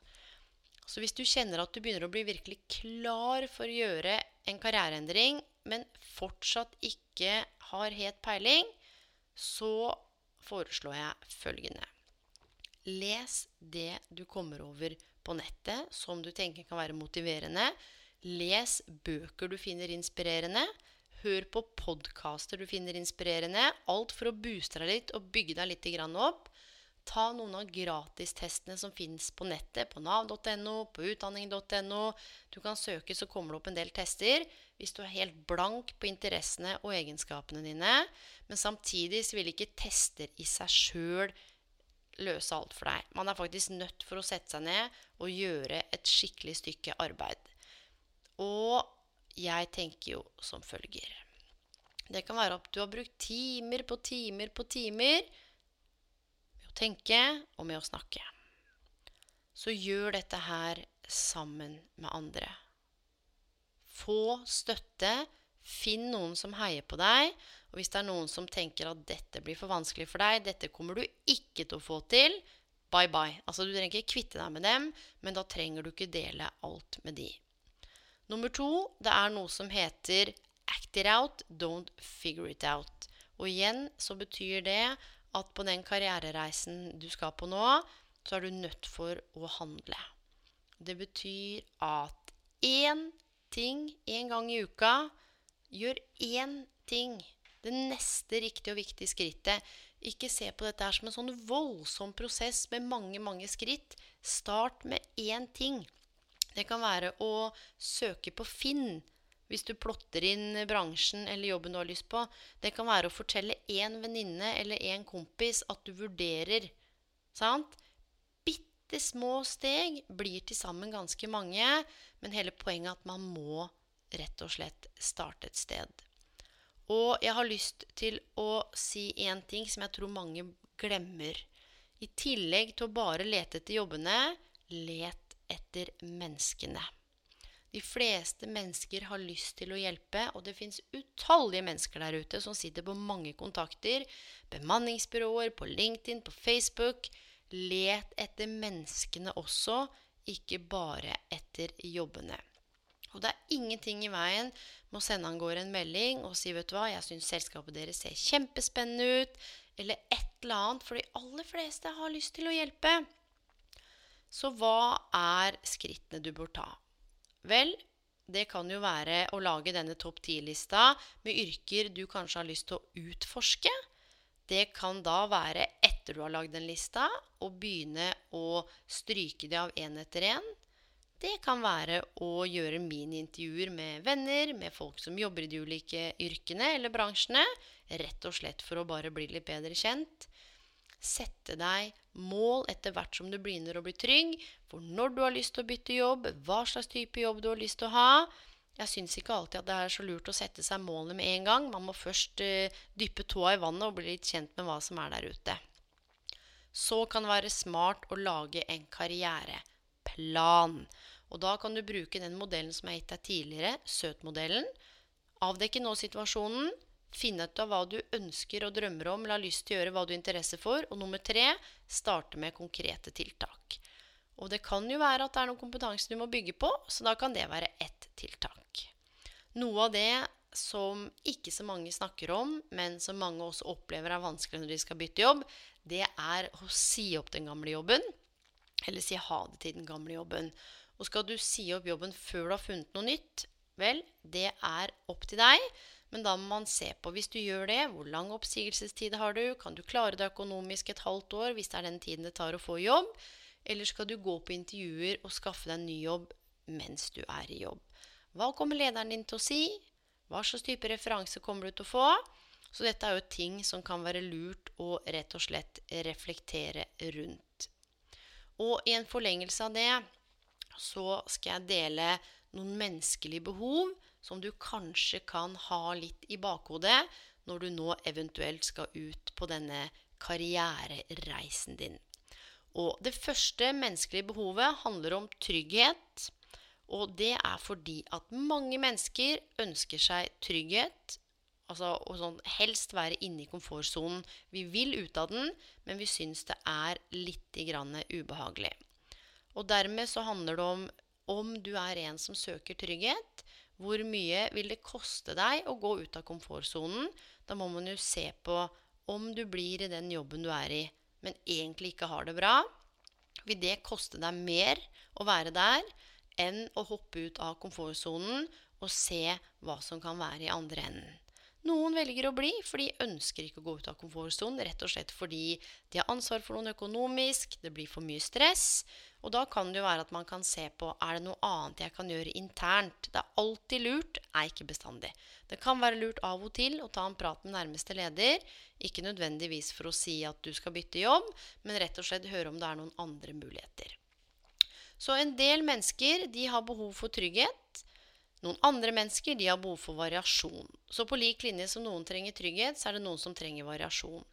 Så 0.84 1.00
hvis 1.00 1.16
du 1.16 1.24
kjenner 1.24 1.62
at 1.62 1.72
du 1.72 1.80
begynner 1.80 2.04
å 2.04 2.12
bli 2.12 2.24
virkelig 2.28 2.58
klar 2.68 3.46
for 3.52 3.68
å 3.68 3.78
gjøre 3.78 4.18
en 4.50 4.60
karriereendring, 4.60 5.40
men 5.64 5.86
fortsatt 6.16 6.76
ikke 6.84 7.40
har 7.70 7.96
helt 7.96 8.20
peiling, 8.24 8.68
så 9.34 9.94
foreslår 10.44 10.98
jeg 10.98 11.34
følgende. 11.40 11.86
Les 12.84 13.46
det 13.58 13.96
du 14.12 14.26
kommer 14.28 14.60
over 14.60 14.92
på 15.24 15.36
nettet 15.38 15.88
som 15.94 16.20
du 16.20 16.30
tenker 16.36 16.66
kan 16.68 16.76
være 16.76 16.96
motiverende. 16.96 17.70
Les 18.28 18.80
bøker 19.04 19.48
du 19.48 19.56
finner 19.60 19.88
inspirerende. 19.92 20.66
Hør 21.24 21.46
på 21.48 21.62
podkaster 21.80 22.60
du 22.60 22.66
finner 22.68 22.96
inspirerende. 22.98 23.62
Alt 23.88 24.12
for 24.12 24.28
å 24.28 24.36
booste 24.36 24.82
deg 24.82 24.90
litt 24.90 25.12
og 25.16 25.30
bygge 25.32 25.56
deg 25.56 25.70
litt 25.70 25.86
opp. 26.20 26.50
Ta 27.08 27.30
noen 27.36 27.54
av 27.56 27.70
gratistestene 27.72 28.76
som 28.80 28.92
fins 28.92 29.30
på 29.32 29.46
nettet, 29.48 29.88
på 29.92 30.00
nav.no, 30.04 30.74
på 30.92 31.04
utdanning.no. 31.12 32.02
Du 32.52 32.60
kan 32.64 32.76
søke, 32.76 33.16
så 33.16 33.28
kommer 33.28 33.54
det 33.54 33.60
opp 33.60 33.70
en 33.72 33.78
del 33.78 33.92
tester. 33.96 34.44
Hvis 34.76 34.92
du 34.92 35.00
er 35.00 35.12
helt 35.14 35.38
blank 35.48 35.94
på 35.96 36.08
interessene 36.10 36.74
og 36.82 36.92
egenskapene 36.92 37.64
dine. 37.64 37.94
Men 38.48 38.60
samtidig 38.60 39.22
så 39.24 39.38
vil 39.38 39.52
ikke 39.52 39.72
tester 39.80 40.28
i 40.36 40.48
seg 40.48 40.72
sjøl 40.72 41.32
løse 42.20 42.52
alt 42.56 42.76
for 42.76 42.92
deg. 42.92 43.08
Man 43.16 43.32
er 43.32 43.38
faktisk 43.38 43.72
nødt 43.78 44.04
for 44.04 44.20
å 44.20 44.26
sette 44.26 44.58
seg 44.58 44.66
ned 44.68 45.00
og 45.24 45.32
gjøre 45.32 45.80
et 45.88 46.08
skikkelig 46.08 46.58
stykke 46.60 46.98
arbeid. 47.00 47.40
Og 48.44 48.84
jeg 49.38 49.70
tenker 49.74 50.16
jo 50.16 50.22
som 50.42 50.62
følger. 50.62 51.08
Det 52.08 52.22
kan 52.26 52.36
være 52.36 52.58
at 52.60 52.68
du 52.72 52.80
har 52.82 52.90
brukt 52.92 53.16
timer 53.18 53.82
på 53.88 53.96
timer 54.04 54.52
på 54.54 54.66
timer 54.70 55.24
med 55.24 56.68
å 56.68 56.74
tenke 56.76 57.20
og 57.56 57.66
med 57.68 57.80
å 57.80 57.86
snakke. 57.86 58.22
Så 59.54 59.72
gjør 59.72 60.16
dette 60.16 60.38
her 60.46 60.82
sammen 61.08 61.78
med 61.94 62.10
andre. 62.12 62.48
Få 63.94 64.40
støtte. 64.46 65.14
Finn 65.64 66.10
noen 66.12 66.34
som 66.36 66.52
heier 66.58 66.84
på 66.84 66.98
deg. 67.00 67.30
Og 67.72 67.78
hvis 67.78 67.88
det 67.88 68.02
er 68.02 68.08
noen 68.10 68.28
som 68.28 68.44
tenker 68.50 68.90
at 68.90 69.00
dette 69.08 69.40
blir 69.40 69.56
for 69.56 69.70
vanskelig 69.70 70.04
for 70.10 70.20
deg, 70.20 70.42
dette 70.44 70.68
kommer 70.74 70.98
du 70.98 71.06
ikke 71.30 71.64
til 71.64 71.78
å 71.78 71.82
få 71.82 72.02
til, 72.12 72.36
bye 72.92 73.08
bye. 73.08 73.40
Altså 73.48 73.64
Du 73.64 73.72
trenger 73.72 73.88
ikke 73.88 74.12
kvitte 74.12 74.38
deg 74.38 74.52
med 74.54 74.66
dem, 74.66 74.90
men 75.24 75.34
da 75.34 75.46
trenger 75.48 75.82
du 75.82 75.90
ikke 75.90 76.12
dele 76.12 76.50
alt 76.68 77.00
med 77.06 77.16
de. 77.18 77.30
Nummer 78.32 78.52
to, 78.52 78.70
det 79.04 79.12
er 79.12 79.32
noe 79.34 79.50
som 79.52 79.68
heter 79.72 80.32
act 80.70 80.96
it 80.96 81.08
out, 81.10 81.42
don't 81.48 81.90
figure 82.00 82.50
it 82.50 82.64
out. 82.64 83.08
Og 83.38 83.50
igjen 83.50 83.88
så 84.00 84.16
betyr 84.16 84.64
det 84.64 84.96
at 85.34 85.50
på 85.54 85.66
den 85.66 85.82
karrierereisen 85.84 86.94
du 87.02 87.08
skal 87.12 87.34
på 87.36 87.48
nå, 87.50 87.82
så 88.24 88.38
er 88.38 88.46
du 88.46 88.62
nødt 88.62 88.88
for 88.88 89.18
å 89.36 89.50
handle. 89.58 89.98
Det 90.78 90.96
betyr 90.98 91.64
at 91.84 92.32
én 92.64 93.10
ting 93.52 93.90
én 94.08 94.30
gang 94.32 94.48
i 94.50 94.62
uka 94.64 95.10
Gjør 95.74 95.98
én 96.22 96.52
ting. 96.86 97.16
Det 97.64 97.72
neste 97.72 98.38
riktige 98.44 98.74
og 98.74 98.78
viktige 98.78 99.10
skrittet. 99.10 99.64
Ikke 100.04 100.28
se 100.30 100.50
på 100.52 100.66
dette 100.68 100.86
som 100.94 101.08
en 101.08 101.14
sånn 101.16 101.32
voldsom 101.48 102.12
prosess 102.14 102.68
med 102.70 102.86
mange, 102.86 103.18
mange 103.18 103.48
skritt. 103.50 103.96
Start 104.22 104.84
med 104.86 105.02
én 105.18 105.48
ting. 105.56 105.80
Det 106.54 106.64
kan 106.68 106.82
være 106.82 107.12
å 107.24 107.50
søke 107.78 108.30
på 108.34 108.46
Finn 108.46 109.02
hvis 109.50 109.66
du 109.68 109.74
plotter 109.76 110.24
inn 110.24 110.56
bransjen 110.68 111.26
eller 111.28 111.50
jobben 111.52 111.74
du 111.74 111.78
har 111.78 111.88
lyst 111.88 112.08
på. 112.10 112.22
Det 112.60 112.72
kan 112.74 112.88
være 112.88 113.10
å 113.10 113.14
fortelle 113.14 113.58
én 113.70 114.00
venninne 114.02 114.54
eller 114.60 114.80
én 114.82 115.04
kompis 115.06 115.62
at 115.68 115.82
du 115.84 115.92
vurderer. 115.98 116.70
Sant? 117.36 117.76
Bitte 118.46 119.00
små 119.02 119.42
steg 119.46 120.00
blir 120.08 120.44
til 120.46 120.58
sammen 120.58 120.94
ganske 120.94 121.28
mange, 121.30 121.68
men 122.22 122.34
hele 122.34 122.54
poenget 122.56 122.94
er 122.94 122.98
at 122.98 123.08
man 123.08 123.28
må 123.34 123.68
rett 124.14 124.44
og 124.46 124.52
slett 124.54 124.88
starte 124.98 125.50
et 125.50 125.58
sted. 125.58 126.04
Og 126.92 127.16
jeg 127.24 127.32
har 127.32 127.48
lyst 127.48 127.86
til 127.96 128.18
å 128.40 128.64
si 128.76 129.10
én 129.24 129.40
ting 129.48 129.68
som 129.70 129.84
jeg 129.84 129.94
tror 129.96 130.12
mange 130.12 130.44
glemmer. 130.80 131.38
I 132.04 132.10
tillegg 132.12 132.74
til 132.76 132.88
å 132.88 132.96
bare 132.96 133.24
lete 133.24 133.60
etter 133.60 133.78
jobbene, 133.78 134.34
let 134.68 135.23
etter 135.54 135.90
menneskene. 136.02 136.82
De 137.74 137.80
fleste 137.82 138.46
mennesker 138.46 139.08
har 139.10 139.18
lyst 139.18 139.56
til 139.58 139.72
å 139.74 139.78
hjelpe, 139.80 140.28
og 140.38 140.44
det 140.46 140.54
fins 140.54 140.76
utallige 140.94 141.64
mennesker 141.66 142.04
der 142.04 142.20
ute 142.22 142.38
som 142.42 142.54
sitter 142.54 142.86
på 142.86 142.94
mange 142.94 143.32
kontakter. 143.34 144.04
Bemanningsbyråer, 144.54 145.50
på 145.58 145.66
LinkedIn, 145.66 146.20
på 146.22 146.34
Facebook. 146.36 147.08
Let 147.50 148.14
etter 148.14 148.46
menneskene 148.50 149.34
også, 149.40 149.88
ikke 150.30 150.60
bare 150.70 151.18
etter 151.34 151.74
jobbene. 151.82 152.38
Og 153.14 153.22
det 153.22 153.32
er 153.32 153.58
ingenting 153.58 154.06
i 154.06 154.12
veien 154.12 154.52
med 154.90 155.00
å 155.00 155.02
sende 155.02 155.30
av 155.30 155.42
gårde 155.42 155.66
en 155.66 155.74
melding 155.74 156.22
og 156.26 156.38
si 156.38 156.54
vet 156.54 156.70
du 156.70 156.76
hva, 156.76 156.88
jeg 156.90 157.04
syns 157.06 157.28
selskapet 157.30 157.74
deres 157.76 158.00
ser 158.02 158.14
kjempespennende 158.18 159.22
ut, 159.22 159.36
eller 159.82 159.98
et 160.14 160.46
eller 160.46 160.70
annet. 160.70 160.86
For 160.86 160.98
de 160.98 161.04
aller 161.18 161.50
fleste 161.50 161.90
har 161.98 162.14
lyst 162.14 162.34
til 162.38 162.50
å 162.50 162.54
hjelpe. 162.54 162.96
Så 164.34 164.50
hva 164.58 164.96
er 165.14 165.54
skrittene 165.62 166.22
du 166.22 166.32
bør 166.34 166.50
ta? 166.58 166.66
Vel, 167.46 167.70
det 168.26 168.48
kan 168.50 168.70
jo 168.72 168.80
være 168.82 169.28
å 169.36 169.40
lage 169.44 169.74
denne 169.76 169.94
topp 170.00 170.18
10-lista 170.24 170.88
med 171.26 171.38
yrker 171.44 171.92
du 171.94 172.06
kanskje 172.10 172.40
har 172.40 172.48
lyst 172.48 172.66
til 172.70 172.80
å 172.80 173.10
utforske. 173.10 173.72
Det 174.50 174.66
kan 174.76 175.00
da 175.04 175.24
være 175.30 175.68
etter 175.84 176.16
du 176.16 176.24
har 176.24 176.34
lagd 176.34 176.52
den 176.56 176.66
lista, 176.66 177.06
å 177.44 177.48
begynne 177.48 178.10
å 178.36 178.64
stryke 178.90 179.48
det 179.48 179.60
av 179.60 179.72
én 179.78 179.96
etter 180.02 180.26
én. 180.34 180.52
Det 181.20 181.38
kan 181.44 181.62
være 181.64 182.02
å 182.26 182.44
gjøre 182.44 182.82
miniintervjuer 182.82 183.70
med 183.72 184.02
venner, 184.04 184.52
med 184.58 184.74
folk 184.74 184.98
som 185.00 185.16
jobber 185.16 185.46
i 185.46 185.52
de 185.52 185.62
ulike 185.62 186.08
yrkene 186.20 186.74
eller 186.74 186.92
bransjene. 186.92 187.44
Rett 188.02 188.26
og 188.28 188.34
slett 188.36 188.64
for 188.66 188.82
å 188.82 188.88
bare 188.88 189.14
bli 189.14 189.30
litt 189.30 189.46
bedre 189.48 189.76
kjent 189.78 190.28
sette 191.04 191.56
deg 191.60 191.92
mål 192.14 192.64
etter 192.70 192.94
hvert 192.94 193.16
som 193.16 193.30
du 193.30 193.38
begynner 193.42 193.78
å 193.78 193.84
bli 193.84 193.94
trygg, 193.96 194.34
for 194.70 194.82
når 194.82 195.14
du 195.14 195.22
har 195.24 195.34
lyst 195.34 195.54
til 195.56 195.64
å 195.64 195.68
bytte 195.68 195.96
jobb, 195.96 196.28
hva 196.46 196.62
slags 196.68 196.90
type 196.92 197.20
jobb 197.20 197.42
du 197.42 197.50
har 197.50 197.60
lyst 197.60 197.80
til 197.80 197.90
å 197.90 197.94
ha. 197.94 198.10
Jeg 198.78 198.90
syns 198.90 199.18
ikke 199.18 199.34
alltid 199.34 199.60
at 199.60 199.68
det 199.68 199.74
er 199.84 199.92
så 199.94 200.06
lurt 200.06 200.28
å 200.30 200.34
sette 200.34 200.62
seg 200.66 200.82
målene 200.82 201.14
med 201.18 201.30
en 201.30 201.48
gang. 201.48 201.68
Man 201.70 201.86
må 201.86 201.94
først 201.94 202.42
uh, 202.42 202.80
dyppe 202.98 203.26
tåa 203.30 203.54
i 203.54 203.60
vannet 203.62 203.86
og 203.86 203.98
bli 203.98 204.08
litt 204.08 204.26
kjent 204.26 204.50
med 204.58 204.66
hva 204.66 204.80
som 204.82 204.98
er 205.02 205.14
der 205.14 205.28
ute. 205.30 205.54
Så 206.74 207.04
kan 207.06 207.22
det 207.22 207.30
være 207.30 207.52
smart 207.54 208.08
å 208.10 208.18
lage 208.18 208.64
en 208.66 208.88
karriereplan. 208.90 210.80
Og 211.30 211.40
da 211.42 211.54
kan 211.62 211.74
du 211.74 211.84
bruke 211.86 212.18
den 212.22 212.34
modellen 212.38 212.74
som 212.74 212.90
jeg 212.90 212.96
har 212.96 213.00
gitt 213.00 213.12
deg 213.14 213.22
tidligere, 213.28 213.76
søt-modellen. 213.86 214.66
Avdekke 215.46 215.82
nå 215.82 215.94
situasjonen. 215.98 216.72
Finne 217.14 217.46
ut 217.46 217.60
av 217.62 217.70
hva 217.70 217.82
du 217.86 217.98
ønsker 218.16 218.66
og 218.66 218.74
drømmer 218.74 219.12
om 219.12 219.24
eller 219.24 219.36
har 219.36 219.44
lyst 219.44 219.66
til 219.68 219.76
å 219.76 219.80
gjøre, 219.80 219.94
hva 219.94 220.04
du 220.04 220.14
har 220.14 220.18
interesse 220.18 220.58
for. 220.60 220.86
Og 220.90 220.98
nummer 220.98 221.22
tre 221.22 221.46
starte 221.86 222.40
med 222.42 222.56
konkrete 222.56 223.14
tiltak. 223.14 223.78
Og 224.42 224.50
det 224.50 224.64
kan 224.66 224.86
jo 224.90 224.98
være 224.98 225.28
at 225.28 225.34
det 225.34 225.44
er 225.44 225.50
noen 225.50 225.60
kompetanse 225.60 226.10
du 226.10 226.18
må 226.18 226.26
bygge 226.30 226.56
på, 226.58 226.70
så 226.90 227.06
da 227.06 227.14
kan 227.18 227.34
det 227.36 227.46
være 227.50 227.70
ett 227.82 228.08
tiltak. 228.18 228.82
Noe 229.62 229.86
av 229.86 229.94
det 229.94 230.24
som 230.54 231.04
ikke 231.26 231.52
så 231.54 231.66
mange 231.66 231.92
snakker 231.94 232.30
om, 232.34 232.56
men 232.74 232.98
som 233.02 233.18
mange 233.18 233.46
også 233.46 233.66
opplever 233.70 234.14
er 234.14 234.22
vanskelig 234.22 234.62
når 234.62 234.74
de 234.74 234.82
skal 234.82 234.98
bytte 234.98 235.22
jobb, 235.22 235.42
det 235.86 236.02
er 236.06 236.50
å 236.58 236.68
si 236.70 237.12
opp 237.18 237.30
den 237.34 237.50
gamle 237.50 237.74
jobben. 237.74 238.02
Eller 238.88 239.04
si 239.04 239.18
ha 239.18 239.40
det 239.50 239.60
til 239.62 239.78
den 239.78 239.86
gamle 239.88 240.16
jobben. 240.16 240.50
Og 240.98 241.08
skal 241.08 241.26
du 241.26 241.34
si 241.38 241.68
opp 241.74 241.86
jobben 241.88 242.14
før 242.14 242.48
du 242.48 242.54
har 242.56 242.62
funnet 242.62 242.94
noe 242.94 243.06
nytt, 243.06 243.46
vel, 243.80 244.02
det 244.22 244.50
er 244.52 244.92
opp 245.10 245.26
til 245.28 245.40
deg. 245.40 245.62
Men 246.14 246.22
da 246.22 246.36
må 246.38 246.46
man 246.46 246.66
se 246.70 246.92
på, 247.02 247.10
hvis 247.10 247.26
du 247.32 247.40
gjør 247.40 247.66
det, 247.66 247.80
hvor 247.90 248.06
lang 248.06 248.28
oppsigelsestid 248.34 249.16
har 249.18 249.34
du? 249.34 249.42
Kan 249.58 249.74
du 249.74 249.82
klare 249.82 250.14
det 250.18 250.28
økonomisk 250.30 250.92
et 250.92 251.02
halvt 251.02 251.34
år 251.40 251.56
hvis 251.56 251.72
det 251.72 251.80
er 251.80 251.88
den 251.88 251.98
tiden 252.02 252.28
det 252.28 252.36
tar 252.38 252.54
å 252.54 252.62
få 252.62 252.78
jobb? 252.78 253.08
Eller 253.64 253.88
skal 253.88 254.06
du 254.06 254.14
gå 254.22 254.36
på 254.44 254.54
intervjuer 254.54 255.18
og 255.24 255.34
skaffe 255.34 255.66
deg 255.66 255.80
en 255.80 255.88
ny 255.88 255.98
jobb 256.04 256.30
mens 256.70 257.08
du 257.16 257.24
er 257.24 257.50
i 257.50 257.64
jobb? 257.64 257.80
Hva 258.34 258.52
kommer 258.54 258.78
lederen 258.78 259.10
din 259.10 259.26
til 259.26 259.40
å 259.40 259.42
si? 259.42 259.62
Hva 260.30 260.44
slags 260.46 260.66
type 260.66 260.88
referanse 260.90 261.42
kommer 261.42 261.66
du 261.66 261.80
til 261.80 261.86
å 261.86 261.92
få? 261.96 262.06
Så 262.74 262.86
dette 262.86 263.06
er 263.06 263.18
jo 263.18 263.26
ting 263.30 263.58
som 263.66 263.82
kan 263.86 264.02
være 264.06 264.22
lurt 264.24 264.70
å 264.82 264.96
rett 265.02 265.34
og 265.34 265.42
slett 265.42 265.82
reflektere 266.06 266.88
rundt. 267.14 267.68
Og 268.62 268.86
i 268.86 268.94
en 268.94 269.06
forlengelse 269.06 269.66
av 269.66 269.74
det 269.74 269.90
så 270.78 271.20
skal 271.30 271.56
jeg 271.56 271.68
dele 271.70 272.08
noen 272.56 272.74
menneskelige 272.80 273.46
behov 273.50 273.92
som 274.24 274.40
du 274.40 274.50
kanskje 274.62 275.20
kan 275.28 275.56
ha 275.68 275.94
litt 275.98 276.26
i 276.32 276.38
bakhodet 276.40 277.02
når 277.48 277.64
du 277.64 277.68
nå 277.74 277.94
eventuelt 278.08 278.64
skal 278.64 278.88
ut 278.94 279.34
på 279.36 279.48
denne 279.50 279.88
karrierereisen 280.24 281.76
din. 281.80 281.98
Og 282.74 282.96
det 283.04 283.14
første 283.14 283.70
menneskelige 283.76 284.30
behovet 284.32 284.80
handler 284.82 285.18
om 285.18 285.28
trygghet. 285.42 286.30
Og 286.94 287.12
det 287.18 287.34
er 287.36 287.60
fordi 287.62 288.00
at 288.12 288.32
mange 288.34 288.80
mennesker 288.82 289.38
ønsker 289.62 290.00
seg 290.02 290.32
trygghet. 290.44 291.18
Altså 291.70 291.94
å 291.96 292.16
sånn, 292.18 292.40
helst 292.58 292.92
være 292.96 293.20
inne 293.24 293.44
i 293.44 293.48
komfortsonen. 293.50 294.24
Vi 294.52 294.66
vil 294.72 294.96
ut 295.04 295.16
av 295.20 295.30
den, 295.30 295.52
men 295.86 296.00
vi 296.00 296.08
syns 296.08 296.44
det 296.48 296.58
er 296.68 297.00
litt 297.14 297.54
ubehagelig. 297.54 298.74
Og 299.54 299.68
dermed 299.70 300.10
så 300.10 300.24
handler 300.26 300.58
det 300.58 300.66
om 300.66 300.84
om 301.30 301.54
du 301.62 301.72
er 301.78 302.00
en 302.04 302.18
som 302.20 302.36
søker 302.36 302.76
trygghet, 302.78 303.44
hvor 303.80 303.98
mye 304.06 304.46
vil 304.54 304.70
det 304.70 304.82
koste 304.86 305.34
deg 305.34 305.66
å 305.66 305.74
gå 305.80 305.96
ut 306.04 306.18
av 306.18 306.26
komfortsonen? 306.26 307.08
Da 307.46 307.56
må 307.58 307.66
man 307.72 307.88
jo 307.90 307.96
se 308.00 308.28
på 308.46 308.58
om 309.10 309.32
du 309.36 309.44
blir 309.50 309.82
i 309.84 309.90
den 309.90 310.10
jobben 310.12 310.44
du 310.44 310.50
er 310.52 310.72
i, 310.72 310.84
men 311.24 311.36
egentlig 311.44 311.94
ikke 311.94 312.08
har 312.12 312.28
det 312.28 312.36
bra. 312.38 312.60
Vil 313.44 313.60
det 313.60 313.82
koste 313.84 314.20
deg 314.20 314.36
mer 314.36 314.80
å 315.18 315.26
være 315.26 315.52
der 315.54 315.82
enn 316.40 316.64
å 316.78 316.86
hoppe 316.86 317.26
ut 317.28 317.42
av 317.42 317.58
komfortsonen 317.62 318.46
og 318.80 318.90
se 318.90 319.26
hva 319.64 319.76
som 319.84 320.00
kan 320.02 320.18
være 320.20 320.46
i 320.46 320.54
andre 320.54 320.86
enden? 320.88 321.20
Noen 321.64 321.96
velger 321.96 322.26
å 322.28 322.34
bli, 322.36 322.50
for 322.68 322.76
de 322.76 322.90
ønsker 323.00 323.46
ikke 323.46 323.62
å 323.62 323.64
gå 323.64 323.78
ut 323.80 323.86
av 323.88 323.96
komfortsonen. 323.96 324.60
Rett 324.68 324.82
og 324.84 324.90
slett 324.92 325.12
fordi 325.16 325.56
de 325.88 326.00
har 326.00 326.10
ansvar 326.12 326.44
for 326.44 326.58
noen 326.58 326.74
økonomisk, 326.74 327.56
det 327.62 327.72
blir 327.72 327.88
for 327.88 328.04
mye 328.04 328.20
stress. 328.20 328.84
Og 329.24 329.32
da 329.32 329.46
kan 329.48 329.70
det 329.72 329.80
jo 329.80 329.86
være 329.86 330.04
at 330.04 330.12
man 330.12 330.26
kan 330.28 330.42
se 330.44 330.66
på 330.76 330.90
er 331.00 331.16
det 331.16 331.24
noe 331.24 331.38
annet 331.48 331.80
jeg 331.86 331.94
kan 331.96 332.10
gjøre 332.12 332.34
internt. 332.36 333.08
Det 333.08 333.22
er 333.22 333.40
alltid 333.40 333.84
lurt, 333.86 334.20
er 334.36 334.50
ikke 334.50 334.66
bestandig. 334.68 335.14
Det 335.48 335.56
kan 335.62 335.80
være 335.80 335.96
lurt 336.00 336.20
av 336.26 336.44
og 336.44 336.52
til 336.56 336.76
å 336.84 336.90
ta 336.92 337.06
en 337.08 337.16
prat 337.16 337.40
med 337.46 337.56
nærmeste 337.56 337.96
leder. 337.96 338.44
Ikke 338.84 339.04
nødvendigvis 339.06 339.72
for 339.72 339.88
å 339.88 339.96
si 339.96 340.18
at 340.28 340.36
du 340.44 340.52
skal 340.52 340.74
bytte 340.76 341.00
jobb, 341.00 341.30
men 341.64 341.80
rett 341.80 342.00
og 342.00 342.04
slett 342.04 342.28
høre 342.28 342.52
om 342.52 342.60
det 342.60 342.68
er 342.68 342.80
noen 342.80 342.92
andre 343.00 343.36
muligheter. 343.38 343.96
Så 345.00 345.16
en 345.16 345.32
del 345.36 345.64
mennesker 345.64 346.26
de 346.32 346.44
har 346.52 346.64
behov 346.68 346.92
for 346.96 347.12
trygghet. 347.12 347.84
Noen 348.44 348.60
andre 348.66 348.92
mennesker 348.92 349.38
de 349.40 349.48
har 349.48 349.56
behov 349.60 349.80
for 349.80 349.96
variasjon. 349.96 350.68
Så 350.92 351.08
på 351.08 351.16
lik 351.16 351.46
linje 351.48 351.70
som 351.72 351.84
noen 351.86 352.04
trenger 352.04 352.36
trygghet, 352.36 352.76
så 352.76 352.90
er 352.90 352.98
det 352.98 353.06
noen 353.06 353.20
som 353.20 353.32
trenger 353.36 353.64
variasjon. 353.64 354.24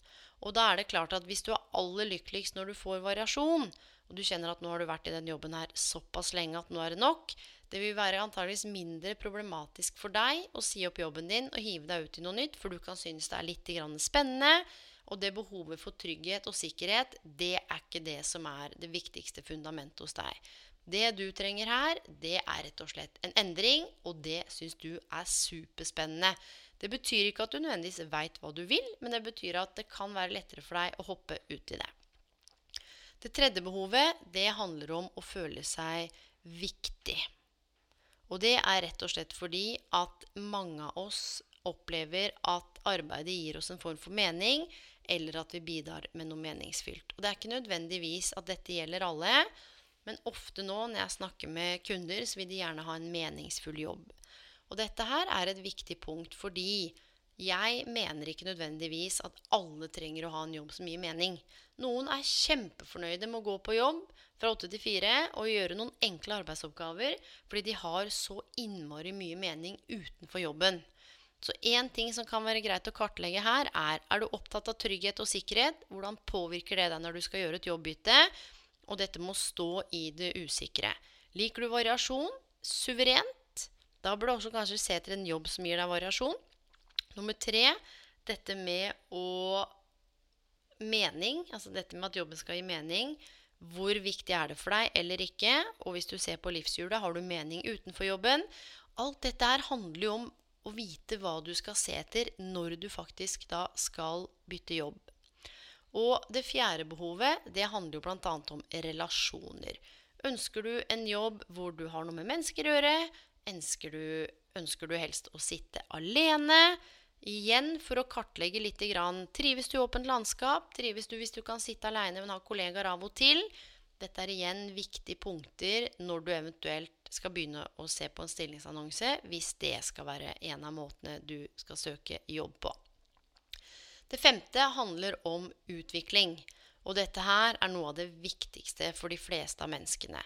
Og 0.41 0.55
da 0.57 0.67
er 0.71 0.81
det 0.81 0.89
klart 0.91 1.15
at 1.15 1.23
hvis 1.29 1.45
du 1.47 1.53
er 1.55 1.63
aller 1.79 2.11
lykkeligst 2.11 2.57
når 2.57 2.71
du 2.71 2.75
får 2.75 3.03
variasjon, 3.05 3.69
og 4.11 4.19
du 4.19 4.25
kjenner 4.27 4.51
at 4.51 4.59
nå 4.59 4.69
har 4.73 4.83
du 4.83 4.89
vært 4.89 5.07
i 5.07 5.15
den 5.15 5.31
jobben 5.31 5.55
her 5.55 5.71
såpass 5.71 6.33
lenge 6.35 6.59
at 6.59 6.71
nå 6.73 6.83
er 6.83 6.93
det 6.93 6.99
nok, 6.99 7.31
det 7.71 7.79
vil 7.79 7.95
være 7.95 8.19
antageligvis 8.19 8.67
mindre 8.67 9.13
problematisk 9.15 9.95
for 10.01 10.11
deg 10.11 10.43
å 10.51 10.63
si 10.65 10.83
opp 10.83 10.99
jobben 10.99 11.29
din 11.31 11.47
og 11.47 11.63
hive 11.63 11.87
deg 11.87 12.03
ut 12.03 12.17
i 12.19 12.23
noe 12.25 12.35
nytt, 12.35 12.57
for 12.59 12.73
du 12.73 12.81
kan 12.83 12.99
synes 12.99 13.31
det 13.31 13.37
er 13.37 13.47
litt 13.47 13.71
spennende. 14.03 14.51
Og 15.11 15.19
det 15.19 15.31
behovet 15.35 15.79
for 15.79 15.95
trygghet 15.99 16.45
og 16.47 16.55
sikkerhet, 16.55 17.15
det 17.23 17.57
er 17.59 17.79
ikke 17.79 18.03
det 18.03 18.19
som 18.27 18.45
er 18.47 18.75
det 18.79 18.91
viktigste 18.91 19.43
fundamentet 19.43 20.03
hos 20.03 20.15
deg. 20.15 20.51
Det 20.91 21.11
du 21.15 21.25
trenger 21.35 21.67
her, 21.67 21.99
det 22.07 22.37
er 22.41 22.61
rett 22.67 22.83
og 22.83 22.91
slett 22.91 23.19
en 23.23 23.33
endring, 23.39 23.87
og 24.07 24.19
det 24.23 24.41
syns 24.51 24.75
du 24.79 24.95
er 24.95 25.27
superspennende. 25.27 26.31
Det 26.79 26.91
betyr 26.91 27.29
ikke 27.29 27.47
at 27.47 27.55
du 27.55 27.59
nødvendigvis 27.59 28.07
veit 28.11 28.39
hva 28.41 28.51
du 28.55 28.63
vil, 28.67 28.93
men 28.99 29.15
det 29.15 29.23
betyr 29.23 29.59
at 29.61 29.75
det 29.79 29.87
kan 29.91 30.15
være 30.15 30.35
lettere 30.35 30.63
for 30.65 30.79
deg 30.79 30.99
å 30.99 31.07
hoppe 31.11 31.39
ut 31.51 31.75
i 31.75 31.79
det. 31.79 31.91
Det 33.21 33.29
tredje 33.29 33.61
behovet, 33.61 34.17
det 34.33 34.47
handler 34.57 34.91
om 34.97 35.07
å 35.13 35.21
føle 35.21 35.61
seg 35.67 36.09
viktig. 36.41 37.19
Og 38.33 38.39
det 38.41 38.55
er 38.57 38.81
rett 38.87 39.03
og 39.05 39.11
slett 39.11 39.35
fordi 39.37 39.75
at 39.93 40.25
mange 40.41 40.87
av 40.87 40.97
oss 40.97 41.41
opplever 41.69 42.33
at 42.49 42.79
arbeidet 42.89 43.35
gir 43.35 43.59
oss 43.59 43.69
en 43.69 43.81
form 43.81 43.99
for 44.01 44.15
mening, 44.17 44.65
eller 45.05 45.37
at 45.41 45.53
vi 45.53 45.61
bidrar 45.61 46.07
med 46.17 46.31
noe 46.31 46.41
meningsfylt. 46.41 47.13
Og 47.13 47.21
det 47.21 47.29
er 47.29 47.37
ikke 47.37 47.53
nødvendigvis 47.53 48.31
at 48.39 48.47
dette 48.49 48.73
gjelder 48.73 49.05
alle, 49.05 49.35
men 50.09 50.17
ofte 50.25 50.65
nå 50.65 50.79
når 50.87 51.03
jeg 51.03 51.17
snakker 51.19 51.53
med 51.53 51.85
kunder, 51.85 52.25
så 52.25 52.41
vil 52.41 52.49
de 52.49 52.61
gjerne 52.63 52.87
ha 52.87 52.97
en 52.97 53.09
meningsfull 53.13 53.77
jobb. 53.83 54.07
Og 54.71 54.79
dette 54.79 55.05
her 55.05 55.29
er 55.35 55.51
et 55.51 55.61
viktig 55.61 55.99
punkt 56.01 56.33
fordi 56.37 56.89
jeg 57.39 57.85
mener 57.89 58.29
ikke 58.29 58.47
nødvendigvis 58.49 59.21
at 59.25 59.37
alle 59.55 59.87
trenger 59.93 60.27
å 60.27 60.33
ha 60.35 60.43
en 60.45 60.55
jobb 60.59 60.73
som 60.75 60.89
gir 60.89 61.01
mening. 61.01 61.37
Noen 61.81 62.09
er 62.11 62.25
kjempefornøyde 62.27 63.29
med 63.29 63.39
å 63.39 63.45
gå 63.45 63.55
på 63.65 63.77
jobb 63.77 64.03
fra 64.41 64.51
8 64.53 64.69
til 64.73 64.81
4 64.81 65.13
og 65.39 65.49
gjøre 65.49 65.77
noen 65.77 65.93
enkle 66.05 66.39
arbeidsoppgaver 66.41 67.17
fordi 67.47 67.63
de 67.69 67.77
har 67.81 68.11
så 68.13 68.37
innmari 68.61 69.13
mye 69.15 69.39
mening 69.39 69.79
utenfor 69.89 70.43
jobben. 70.43 70.81
Så 71.41 71.55
én 71.65 71.89
ting 71.89 72.11
som 72.13 72.27
kan 72.29 72.45
være 72.45 72.61
greit 72.61 72.85
å 72.85 72.93
kartlegge 72.93 73.41
her, 73.41 73.69
er 73.73 74.01
er 74.13 74.21
du 74.21 74.27
opptatt 74.29 74.69
av 74.69 74.77
trygghet 74.77 75.23
og 75.23 75.29
sikkerhet. 75.29 75.87
Hvordan 75.89 76.19
påvirker 76.29 76.77
det 76.77 76.91
deg 76.93 77.01
når 77.01 77.17
du 77.17 77.21
skal 77.25 77.41
gjøre 77.41 77.57
et 77.57 77.69
jobbbytte? 77.71 78.17
Og 78.93 78.99
dette 79.01 79.21
må 79.23 79.33
stå 79.33 79.81
i 79.97 80.11
det 80.13 80.35
usikre. 80.37 80.93
Liker 81.33 81.65
du 81.65 81.71
variasjon? 81.73 82.29
Suverent. 82.61 83.65
Da 84.05 84.13
bør 84.13 84.29
du 84.29 84.33
også 84.35 84.53
kanskje 84.53 84.77
se 84.81 84.97
etter 84.99 85.15
en 85.15 85.25
jobb 85.25 85.49
som 85.49 85.65
gir 85.65 85.81
deg 85.81 85.89
variasjon. 85.89 86.37
Nummer 87.17 87.37
tre 87.37 87.67
dette 88.27 88.55
med 88.55 88.93
å 89.11 89.63
mening, 90.81 91.43
altså 91.53 91.71
dette 91.73 91.97
med 91.97 92.09
at 92.09 92.19
jobben 92.21 92.39
skal 92.39 92.57
gi 92.57 92.65
mening. 92.65 93.15
Hvor 93.73 93.93
viktig 94.01 94.33
er 94.33 94.51
det 94.51 94.57
for 94.57 94.73
deg 94.73 94.89
eller 94.97 95.21
ikke? 95.21 95.53
Og 95.85 95.95
hvis 95.95 96.09
du 96.09 96.17
ser 96.17 96.41
på 96.41 96.53
livshjulet, 96.53 96.97
har 97.01 97.13
du 97.13 97.21
mening 97.21 97.61
utenfor 97.67 98.07
jobben? 98.07 98.45
Alt 99.01 99.21
dette 99.25 99.47
her 99.47 99.63
handler 99.69 100.05
jo 100.07 100.13
om 100.17 100.29
å 100.67 100.73
vite 100.73 101.17
hva 101.21 101.39
du 101.45 101.53
skal 101.57 101.77
se 101.77 101.93
etter 101.97 102.29
når 102.41 102.77
du 102.81 102.89
faktisk 102.91 103.47
da 103.49 103.67
skal 103.77 104.27
bytte 104.49 104.77
jobb. 104.77 104.99
Og 105.97 106.23
det 106.31 106.45
fjerde 106.47 106.85
behovet, 106.87 107.41
det 107.51 107.67
handler 107.69 107.99
jo 107.99 108.03
bl.a. 108.05 108.35
om 108.55 108.61
relasjoner. 108.85 109.79
Ønsker 110.29 110.65
du 110.65 110.73
en 110.93 111.05
jobb 111.09 111.41
hvor 111.49 111.73
du 111.75 111.87
har 111.91 112.05
noe 112.05 112.15
med 112.15 112.29
mennesker 112.29 112.67
å 112.67 112.75
gjøre? 112.75 112.95
Ønsker 113.51 113.93
du, 113.93 114.03
ønsker 114.57 114.89
du 114.89 114.95
helst 115.01 115.31
å 115.33 115.41
sitte 115.41 115.83
alene? 115.97 116.77
Igjen 117.21 117.75
for 117.83 118.01
å 118.01 118.07
kartlegge 118.09 118.61
litt. 118.63 118.81
Trives 119.33 119.67
du 119.69 119.77
i 119.77 119.81
åpent 119.81 120.07
landskap? 120.09 120.71
Trives 120.73 121.05
du 121.07 121.19
hvis 121.19 121.35
du 121.35 121.43
kan 121.45 121.61
sitte 121.61 121.91
alene, 121.91 122.21
men 122.21 122.33
ha 122.33 122.39
kollegaer 122.41 122.89
av 122.89 123.03
og 123.05 123.13
til? 123.13 123.43
Dette 124.01 124.23
er 124.23 124.31
igjen 124.33 124.63
viktige 124.73 125.19
punkter 125.21 125.85
når 126.01 126.23
du 126.25 126.31
eventuelt 126.33 127.11
skal 127.13 127.33
begynne 127.35 127.67
å 127.77 127.85
se 127.91 128.07
på 128.09 128.23
en 128.23 128.31
stillingsannonse, 128.31 129.19
hvis 129.29 129.51
det 129.61 129.75
skal 129.85 130.07
være 130.07 130.33
en 130.49 130.65
av 130.65 130.73
måtene 130.73 131.19
du 131.21 131.43
skal 131.59 131.77
søke 131.77 132.23
jobb 132.25 132.55
på. 132.65 132.73
Det 134.09 134.17
femte 134.17 134.65
handler 134.73 135.19
om 135.27 135.45
utvikling. 135.69 136.39
Og 136.89 136.97
dette 136.97 137.21
her 137.21 137.59
er 137.61 137.69
noe 137.69 137.91
av 137.91 137.99
det 137.99 138.07
viktigste 138.23 138.89
for 138.97 139.13
de 139.13 139.19
fleste 139.21 139.61
av 139.61 139.69
menneskene. 139.69 140.23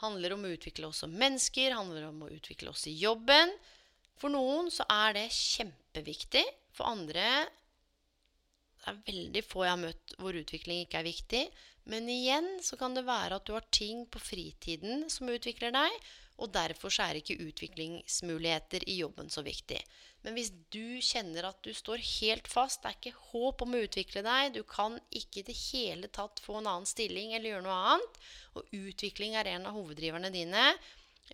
Handler 0.00 0.32
om 0.32 0.46
å 0.46 0.54
utvikle 0.54 0.88
oss 0.88 1.02
som 1.04 1.12
mennesker, 1.12 1.76
handler 1.76 2.08
om 2.08 2.24
å 2.24 2.30
utvikle 2.32 2.72
oss 2.72 2.86
i 2.88 2.96
jobben. 2.96 3.52
For 4.18 4.32
noen 4.34 4.70
så 4.74 4.86
er 4.90 5.14
det 5.16 5.28
kjempeviktig. 5.34 6.44
For 6.74 6.90
andre 6.90 7.28
det 8.78 8.92
er 8.92 9.02
veldig 9.08 9.42
få 9.44 9.64
jeg 9.66 9.74
har 9.74 9.80
møtt 9.82 10.14
hvor 10.20 10.36
utvikling 10.38 10.84
ikke 10.84 11.00
er 11.00 11.08
viktig. 11.08 11.42
Men 11.88 12.08
igjen 12.12 12.46
så 12.64 12.76
kan 12.80 12.94
det 12.96 13.06
være 13.08 13.38
at 13.38 13.48
du 13.48 13.54
har 13.56 13.66
ting 13.74 14.04
på 14.12 14.20
fritiden 14.20 15.06
som 15.12 15.30
utvikler 15.32 15.72
deg, 15.74 15.94
og 16.38 16.52
derfor 16.54 16.92
så 16.94 17.08
er 17.08 17.18
ikke 17.18 17.40
utviklingsmuligheter 17.48 18.84
i 18.86 18.98
jobben 19.00 19.30
så 19.32 19.42
viktig. 19.42 19.80
Men 20.22 20.36
hvis 20.36 20.50
du 20.74 21.00
kjenner 21.02 21.48
at 21.48 21.58
du 21.64 21.72
står 21.74 22.02
helt 22.20 22.48
fast, 22.50 22.82
det 22.82 22.90
er 22.90 22.98
ikke 22.98 23.26
håp 23.32 23.64
om 23.64 23.74
å 23.74 23.82
utvikle 23.86 24.22
deg, 24.26 24.54
du 24.54 24.62
kan 24.66 24.98
ikke 25.08 25.42
i 25.42 25.46
det 25.48 25.56
hele 25.68 26.10
tatt 26.14 26.42
få 26.44 26.60
en 26.60 26.70
annen 26.70 26.88
stilling 26.88 27.34
eller 27.34 27.54
gjøre 27.54 27.66
noe 27.66 27.80
annet, 27.94 28.22
og 28.58 28.78
utvikling 28.78 29.36
er 29.38 29.50
en 29.54 29.68
av 29.70 29.78
hoveddriverne 29.78 30.30
dine, 30.34 30.70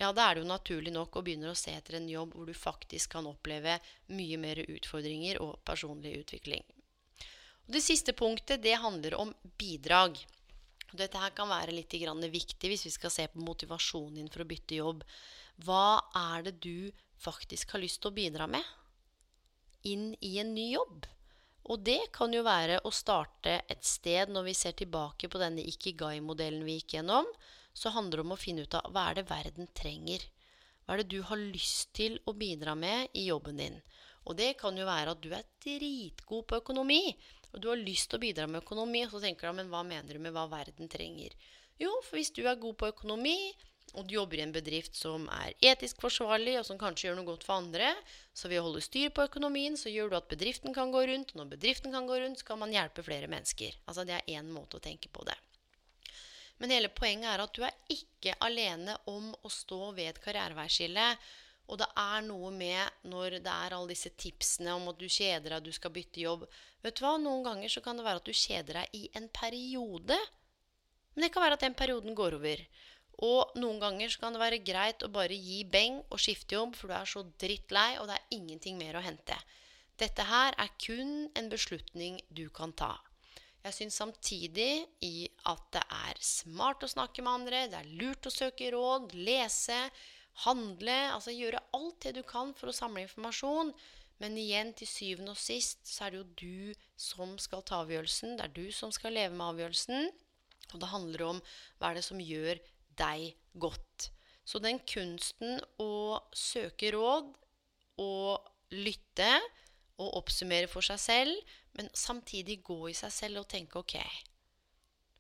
ja, 0.01 0.11
da 0.13 0.27
er 0.27 0.35
det 0.35 0.43
jo 0.43 0.51
naturlig 0.51 0.93
nok 0.95 1.17
å 1.17 1.23
begynne 1.23 1.53
å 1.53 1.59
se 1.59 1.75
etter 1.75 1.99
en 2.01 2.09
jobb 2.11 2.35
hvor 2.35 2.49
du 2.49 2.55
faktisk 2.57 3.15
kan 3.15 3.29
oppleve 3.31 3.77
mye 4.11 4.39
mer 4.43 4.61
utfordringer 4.65 5.39
og 5.45 5.61
personlig 5.67 6.17
utvikling. 6.25 6.65
Og 7.65 7.77
det 7.77 7.85
siste 7.85 8.13
punktet 8.17 8.63
det 8.65 8.75
handler 8.83 9.17
om 9.21 9.33
bidrag. 9.59 10.19
Dette 10.95 11.19
her 11.19 11.33
kan 11.35 11.49
være 11.51 11.75
litt 11.75 11.95
viktig 11.95 12.71
hvis 12.71 12.87
vi 12.87 12.91
skal 12.91 13.11
se 13.11 13.27
på 13.29 13.41
motivasjonen 13.41 14.19
din 14.19 14.31
for 14.31 14.45
å 14.45 14.51
bytte 14.51 14.83
jobb. 14.83 15.05
Hva 15.65 16.03
er 16.35 16.43
det 16.43 16.59
du 16.61 16.91
faktisk 17.19 17.73
har 17.73 17.81
lyst 17.81 18.03
til 18.03 18.11
å 18.11 18.19
bidra 18.19 18.47
med 18.47 18.63
inn 19.85 20.15
i 20.21 20.39
en 20.39 20.55
ny 20.55 20.73
jobb? 20.75 21.07
Og 21.65 21.81
det 21.81 22.11
kan 22.13 22.33
jo 22.35 22.43
være 22.45 22.83
å 22.85 22.93
starte 22.93 23.63
et 23.73 23.85
sted 23.87 24.29
når 24.29 24.51
vi 24.51 24.55
ser 24.59 24.75
tilbake 24.77 25.31
på 25.33 25.41
denne 25.41 25.65
ikigai-modellen 25.65 26.65
vi 26.67 26.77
gikk 26.81 26.99
gjennom 26.99 27.29
så 27.75 27.93
handler 27.95 28.21
det 28.21 28.27
om 28.27 28.35
å 28.37 28.41
finne 28.41 28.65
ut 28.65 28.79
av 28.79 28.89
hva 28.95 29.09
er 29.11 29.19
det 29.19 29.29
verden 29.29 29.69
trenger. 29.77 30.25
Hva 30.85 30.95
er 30.95 31.03
det 31.03 31.13
du 31.13 31.21
har 31.27 31.41
lyst 31.41 31.93
til 31.97 32.17
å 32.29 32.37
bidra 32.39 32.77
med 32.79 33.13
i 33.19 33.27
jobben 33.29 33.61
din? 33.61 33.81
Og 34.25 34.39
det 34.39 34.55
kan 34.61 34.77
jo 34.79 34.87
være 34.89 35.13
at 35.13 35.21
du 35.25 35.31
er 35.37 35.45
dritgod 35.65 36.47
på 36.49 36.61
økonomi, 36.63 37.03
og 37.53 37.61
du 37.63 37.69
har 37.71 37.81
lyst 37.81 38.11
til 38.11 38.19
å 38.19 38.25
bidra 38.25 38.49
med 38.51 38.63
økonomi, 38.65 39.05
og 39.05 39.13
så 39.15 39.23
tenker 39.23 39.51
du 39.51 39.61
men 39.61 39.71
hva 39.73 39.85
mener 39.87 40.17
du 40.17 40.23
med 40.23 40.35
hva 40.35 40.47
verden 40.51 40.91
trenger? 40.91 41.37
Jo, 41.81 41.91
for 42.07 42.19
hvis 42.19 42.33
du 42.35 42.43
er 42.47 42.61
god 42.61 42.79
på 42.81 42.91
økonomi, 42.95 43.37
og 43.95 44.09
du 44.09 44.17
jobber 44.17 44.41
i 44.41 44.45
en 44.45 44.55
bedrift 44.55 44.97
som 44.99 45.29
er 45.31 45.55
etisk 45.71 46.01
forsvarlig, 46.03 46.57
og 46.59 46.67
som 46.67 46.79
kanskje 46.81 47.09
gjør 47.09 47.19
noe 47.21 47.29
godt 47.29 47.47
for 47.47 47.61
andre, 47.61 47.93
så 48.35 48.51
ved 48.51 48.61
å 48.61 48.67
holde 48.69 48.83
styr 48.83 49.13
på 49.15 49.27
økonomien, 49.29 49.79
så 49.79 49.93
gjør 49.93 50.11
du 50.11 50.19
at 50.19 50.31
bedriften 50.31 50.75
kan 50.75 50.91
gå 50.95 51.05
rundt. 51.11 51.35
Og 51.35 51.43
når 51.43 51.53
bedriften 51.55 51.95
kan 51.95 52.09
gå 52.11 52.19
rundt, 52.23 52.41
så 52.41 52.49
kan 52.49 52.63
man 52.63 52.75
hjelpe 52.75 53.07
flere 53.07 53.31
mennesker. 53.31 53.77
Altså 53.87 54.07
det 54.09 54.19
er 54.19 54.41
én 54.41 54.51
måte 54.51 54.81
å 54.81 54.83
tenke 54.83 55.13
på 55.15 55.27
det. 55.29 55.37
Men 56.63 56.71
hele 56.71 56.91
poenget 56.95 57.31
er 57.33 57.43
at 57.45 57.57
du 57.57 57.65
er 57.67 57.75
ikke 57.93 58.37
alene 58.45 58.95
om 59.11 59.33
å 59.43 59.51
stå 59.51 59.91
ved 59.97 60.13
et 60.13 60.21
karriereveiskille. 60.23 61.09
Og 61.73 61.81
det 61.81 61.89
er 61.97 62.25
noe 62.27 62.51
med 62.53 63.09
når 63.09 63.39
det 63.45 63.53
er 63.53 63.75
alle 63.75 63.95
disse 63.95 64.13
tipsene 64.21 64.75
om 64.77 64.91
at 64.93 65.01
du 65.01 65.07
kjeder 65.09 65.57
deg, 65.57 65.65
du 65.65 65.73
skal 65.75 65.93
bytte 65.95 66.23
jobb. 66.23 66.45
Vet 66.85 66.99
du 66.99 67.05
hva? 67.07 67.15
Noen 67.21 67.45
ganger 67.47 67.73
så 67.73 67.81
kan 67.85 67.97
det 67.99 68.05
være 68.07 68.21
at 68.21 68.29
du 68.29 68.37
kjeder 68.37 68.81
deg 68.83 68.99
i 69.01 69.05
en 69.17 69.31
periode. 69.33 70.19
Men 71.15 71.25
det 71.25 71.33
kan 71.33 71.45
være 71.45 71.59
at 71.59 71.65
den 71.65 71.79
perioden 71.79 72.17
går 72.19 72.37
over. 72.39 72.65
Og 73.25 73.55
noen 73.57 73.79
ganger 73.81 74.11
så 74.11 74.21
kan 74.25 74.35
det 74.35 74.43
være 74.43 74.63
greit 74.67 75.05
å 75.07 75.13
bare 75.15 75.37
gi 75.39 75.63
beng 75.71 76.01
og 76.11 76.21
skifte 76.21 76.59
jobb, 76.59 76.75
for 76.77 76.91
du 76.91 76.97
er 76.99 77.09
så 77.09 77.23
drittlei, 77.41 77.91
og 78.01 78.11
det 78.11 78.19
er 78.19 78.37
ingenting 78.37 78.79
mer 78.81 78.99
å 78.99 79.05
hente. 79.05 79.37
Dette 80.01 80.27
her 80.27 80.57
er 80.59 80.73
kun 80.83 81.29
en 81.39 81.51
beslutning 81.53 82.19
du 82.35 82.49
kan 82.51 82.75
ta. 82.75 82.97
Jeg 83.65 83.77
syns 83.79 83.97
samtidig 83.97 84.85
i 85.07 85.25
at 85.49 85.63
det 85.73 85.83
er 85.89 86.19
smart 86.21 86.85
å 86.85 86.91
snakke 86.91 87.25
med 87.25 87.33
andre, 87.33 87.63
det 87.73 87.79
er 87.79 87.93
lurt 87.97 88.29
å 88.29 88.33
søke 88.33 88.69
råd, 88.75 89.15
lese, 89.17 89.79
handle, 90.45 90.97
altså 91.15 91.33
gjøre 91.33 91.63
alt 91.77 92.01
det 92.05 92.17
du 92.19 92.23
kan 92.29 92.53
for 92.59 92.69
å 92.69 92.77
samle 92.77 93.07
informasjon. 93.07 93.73
Men 94.23 94.37
igjen, 94.39 94.75
til 94.77 94.89
syvende 94.89 95.33
og 95.33 95.41
sist, 95.41 95.81
så 95.89 96.07
er 96.07 96.13
det 96.13 96.21
jo 96.21 96.27
du 96.39 96.85
som 97.01 97.35
skal 97.41 97.65
ta 97.67 97.81
avgjørelsen. 97.83 98.37
Det 98.39 98.47
er 98.47 98.55
du 98.55 98.69
som 98.75 98.93
skal 98.95 99.17
leve 99.17 99.35
med 99.35 99.47
avgjørelsen. 99.55 100.11
Og 100.73 100.77
det 100.83 100.91
handler 100.93 101.25
om 101.27 101.41
hva 101.79 101.91
er 101.91 101.99
det 101.99 102.05
som 102.07 102.21
gjør 102.23 102.61
deg 103.01 103.33
godt. 103.61 104.11
Så 104.45 104.61
den 104.63 104.79
kunsten 104.87 105.59
å 105.81 106.21
søke 106.37 106.93
råd 106.95 107.33
og 108.03 108.51
lytte 108.75 109.31
og 110.03 110.17
oppsummere 110.21 110.69
for 110.71 110.85
seg 110.87 111.01
selv, 111.01 111.57
men 111.79 111.91
samtidig 111.95 112.61
gå 112.67 112.79
i 112.91 112.97
seg 112.97 113.13
selv 113.15 113.43
og 113.43 113.51
tenke 113.51 113.79
ok, 113.81 113.99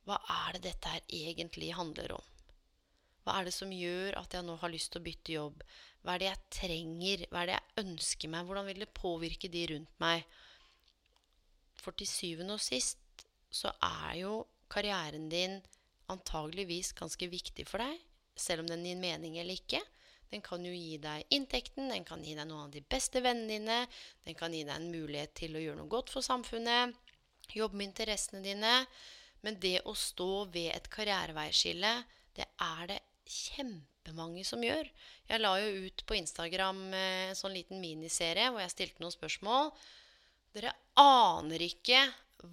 hva 0.05 0.19
er 0.47 0.57
det 0.57 0.65
dette 0.69 0.91
her 0.93 1.05
egentlig 1.09 1.73
handler 1.77 2.17
om? 2.19 2.31
Hva 3.25 3.39
er 3.39 3.49
det 3.49 3.55
som 3.57 3.71
gjør 3.73 4.19
at 4.21 4.35
jeg 4.37 4.45
nå 4.45 4.59
har 4.61 4.73
lyst 4.73 4.91
til 4.93 5.01
å 5.01 5.05
bytte 5.07 5.33
jobb? 5.33 5.63
Hva 6.05 6.15
er 6.15 6.21
det 6.21 6.27
jeg 6.29 6.51
trenger? 6.59 7.23
Hva 7.31 7.41
er 7.41 7.49
det 7.49 7.55
jeg 7.57 7.85
ønsker 7.87 8.33
meg? 8.35 8.45
Hvordan 8.45 8.69
vil 8.69 8.83
det 8.85 8.91
påvirke 8.99 9.49
de 9.49 9.63
rundt 9.71 9.95
meg? 10.03 10.27
For 11.81 11.97
til 11.97 12.11
syvende 12.11 12.59
og 12.59 12.65
sist 12.65 13.25
så 13.55 13.73
er 13.81 14.19
jo 14.21 14.35
karrieren 14.73 15.31
din 15.33 15.57
antageligvis 16.13 16.93
ganske 16.99 17.29
viktig 17.33 17.65
for 17.69 17.81
deg, 17.81 17.97
selv 18.37 18.65
om 18.65 18.69
den 18.69 18.85
gir 18.85 19.01
mening 19.01 19.39
eller 19.41 19.57
ikke. 19.57 19.81
Den 20.35 20.43
kan 20.43 20.65
jo 20.67 20.73
gi 20.75 20.97
deg 20.99 21.31
inntekten, 21.31 21.93
den 21.93 22.03
kan 22.07 22.23
gi 22.27 22.35
deg 22.35 22.49
noen 22.51 22.67
av 22.67 22.73
de 22.75 22.81
beste 22.83 23.21
vennene 23.23 23.53
dine, 23.53 23.77
den 24.27 24.35
kan 24.35 24.51
gi 24.51 24.65
deg 24.67 24.75
en 24.75 24.91
mulighet 24.91 25.31
til 25.39 25.55
å 25.55 25.63
gjøre 25.63 25.79
noe 25.79 25.93
godt 25.93 26.11
for 26.11 26.27
samfunnet, 26.27 26.97
jobbe 27.55 27.79
med 27.79 27.93
interessene 27.93 28.43
dine. 28.43 28.73
Men 29.47 29.61
det 29.63 29.85
å 29.87 29.95
stå 29.95 30.49
ved 30.51 30.73
et 30.73 30.91
karriereveiskille, 30.91 31.93
det 32.35 32.49
er 32.67 32.87
det 32.91 32.99
kjempemange 33.31 34.43
som 34.49 34.65
gjør. 34.65 34.91
Jeg 35.29 35.43
la 35.45 35.55
jo 35.63 35.87
ut 35.87 36.05
på 36.09 36.19
Instagram 36.19 36.83
eh, 36.97 37.31
en 37.31 37.39
sånn 37.39 37.55
liten 37.55 37.79
miniserie 37.81 38.51
hvor 38.51 38.65
jeg 38.65 38.75
stilte 38.75 39.05
noen 39.05 39.15
spørsmål. 39.15 39.71
Dere 40.57 40.75
aner 40.99 41.63
ikke 41.63 42.03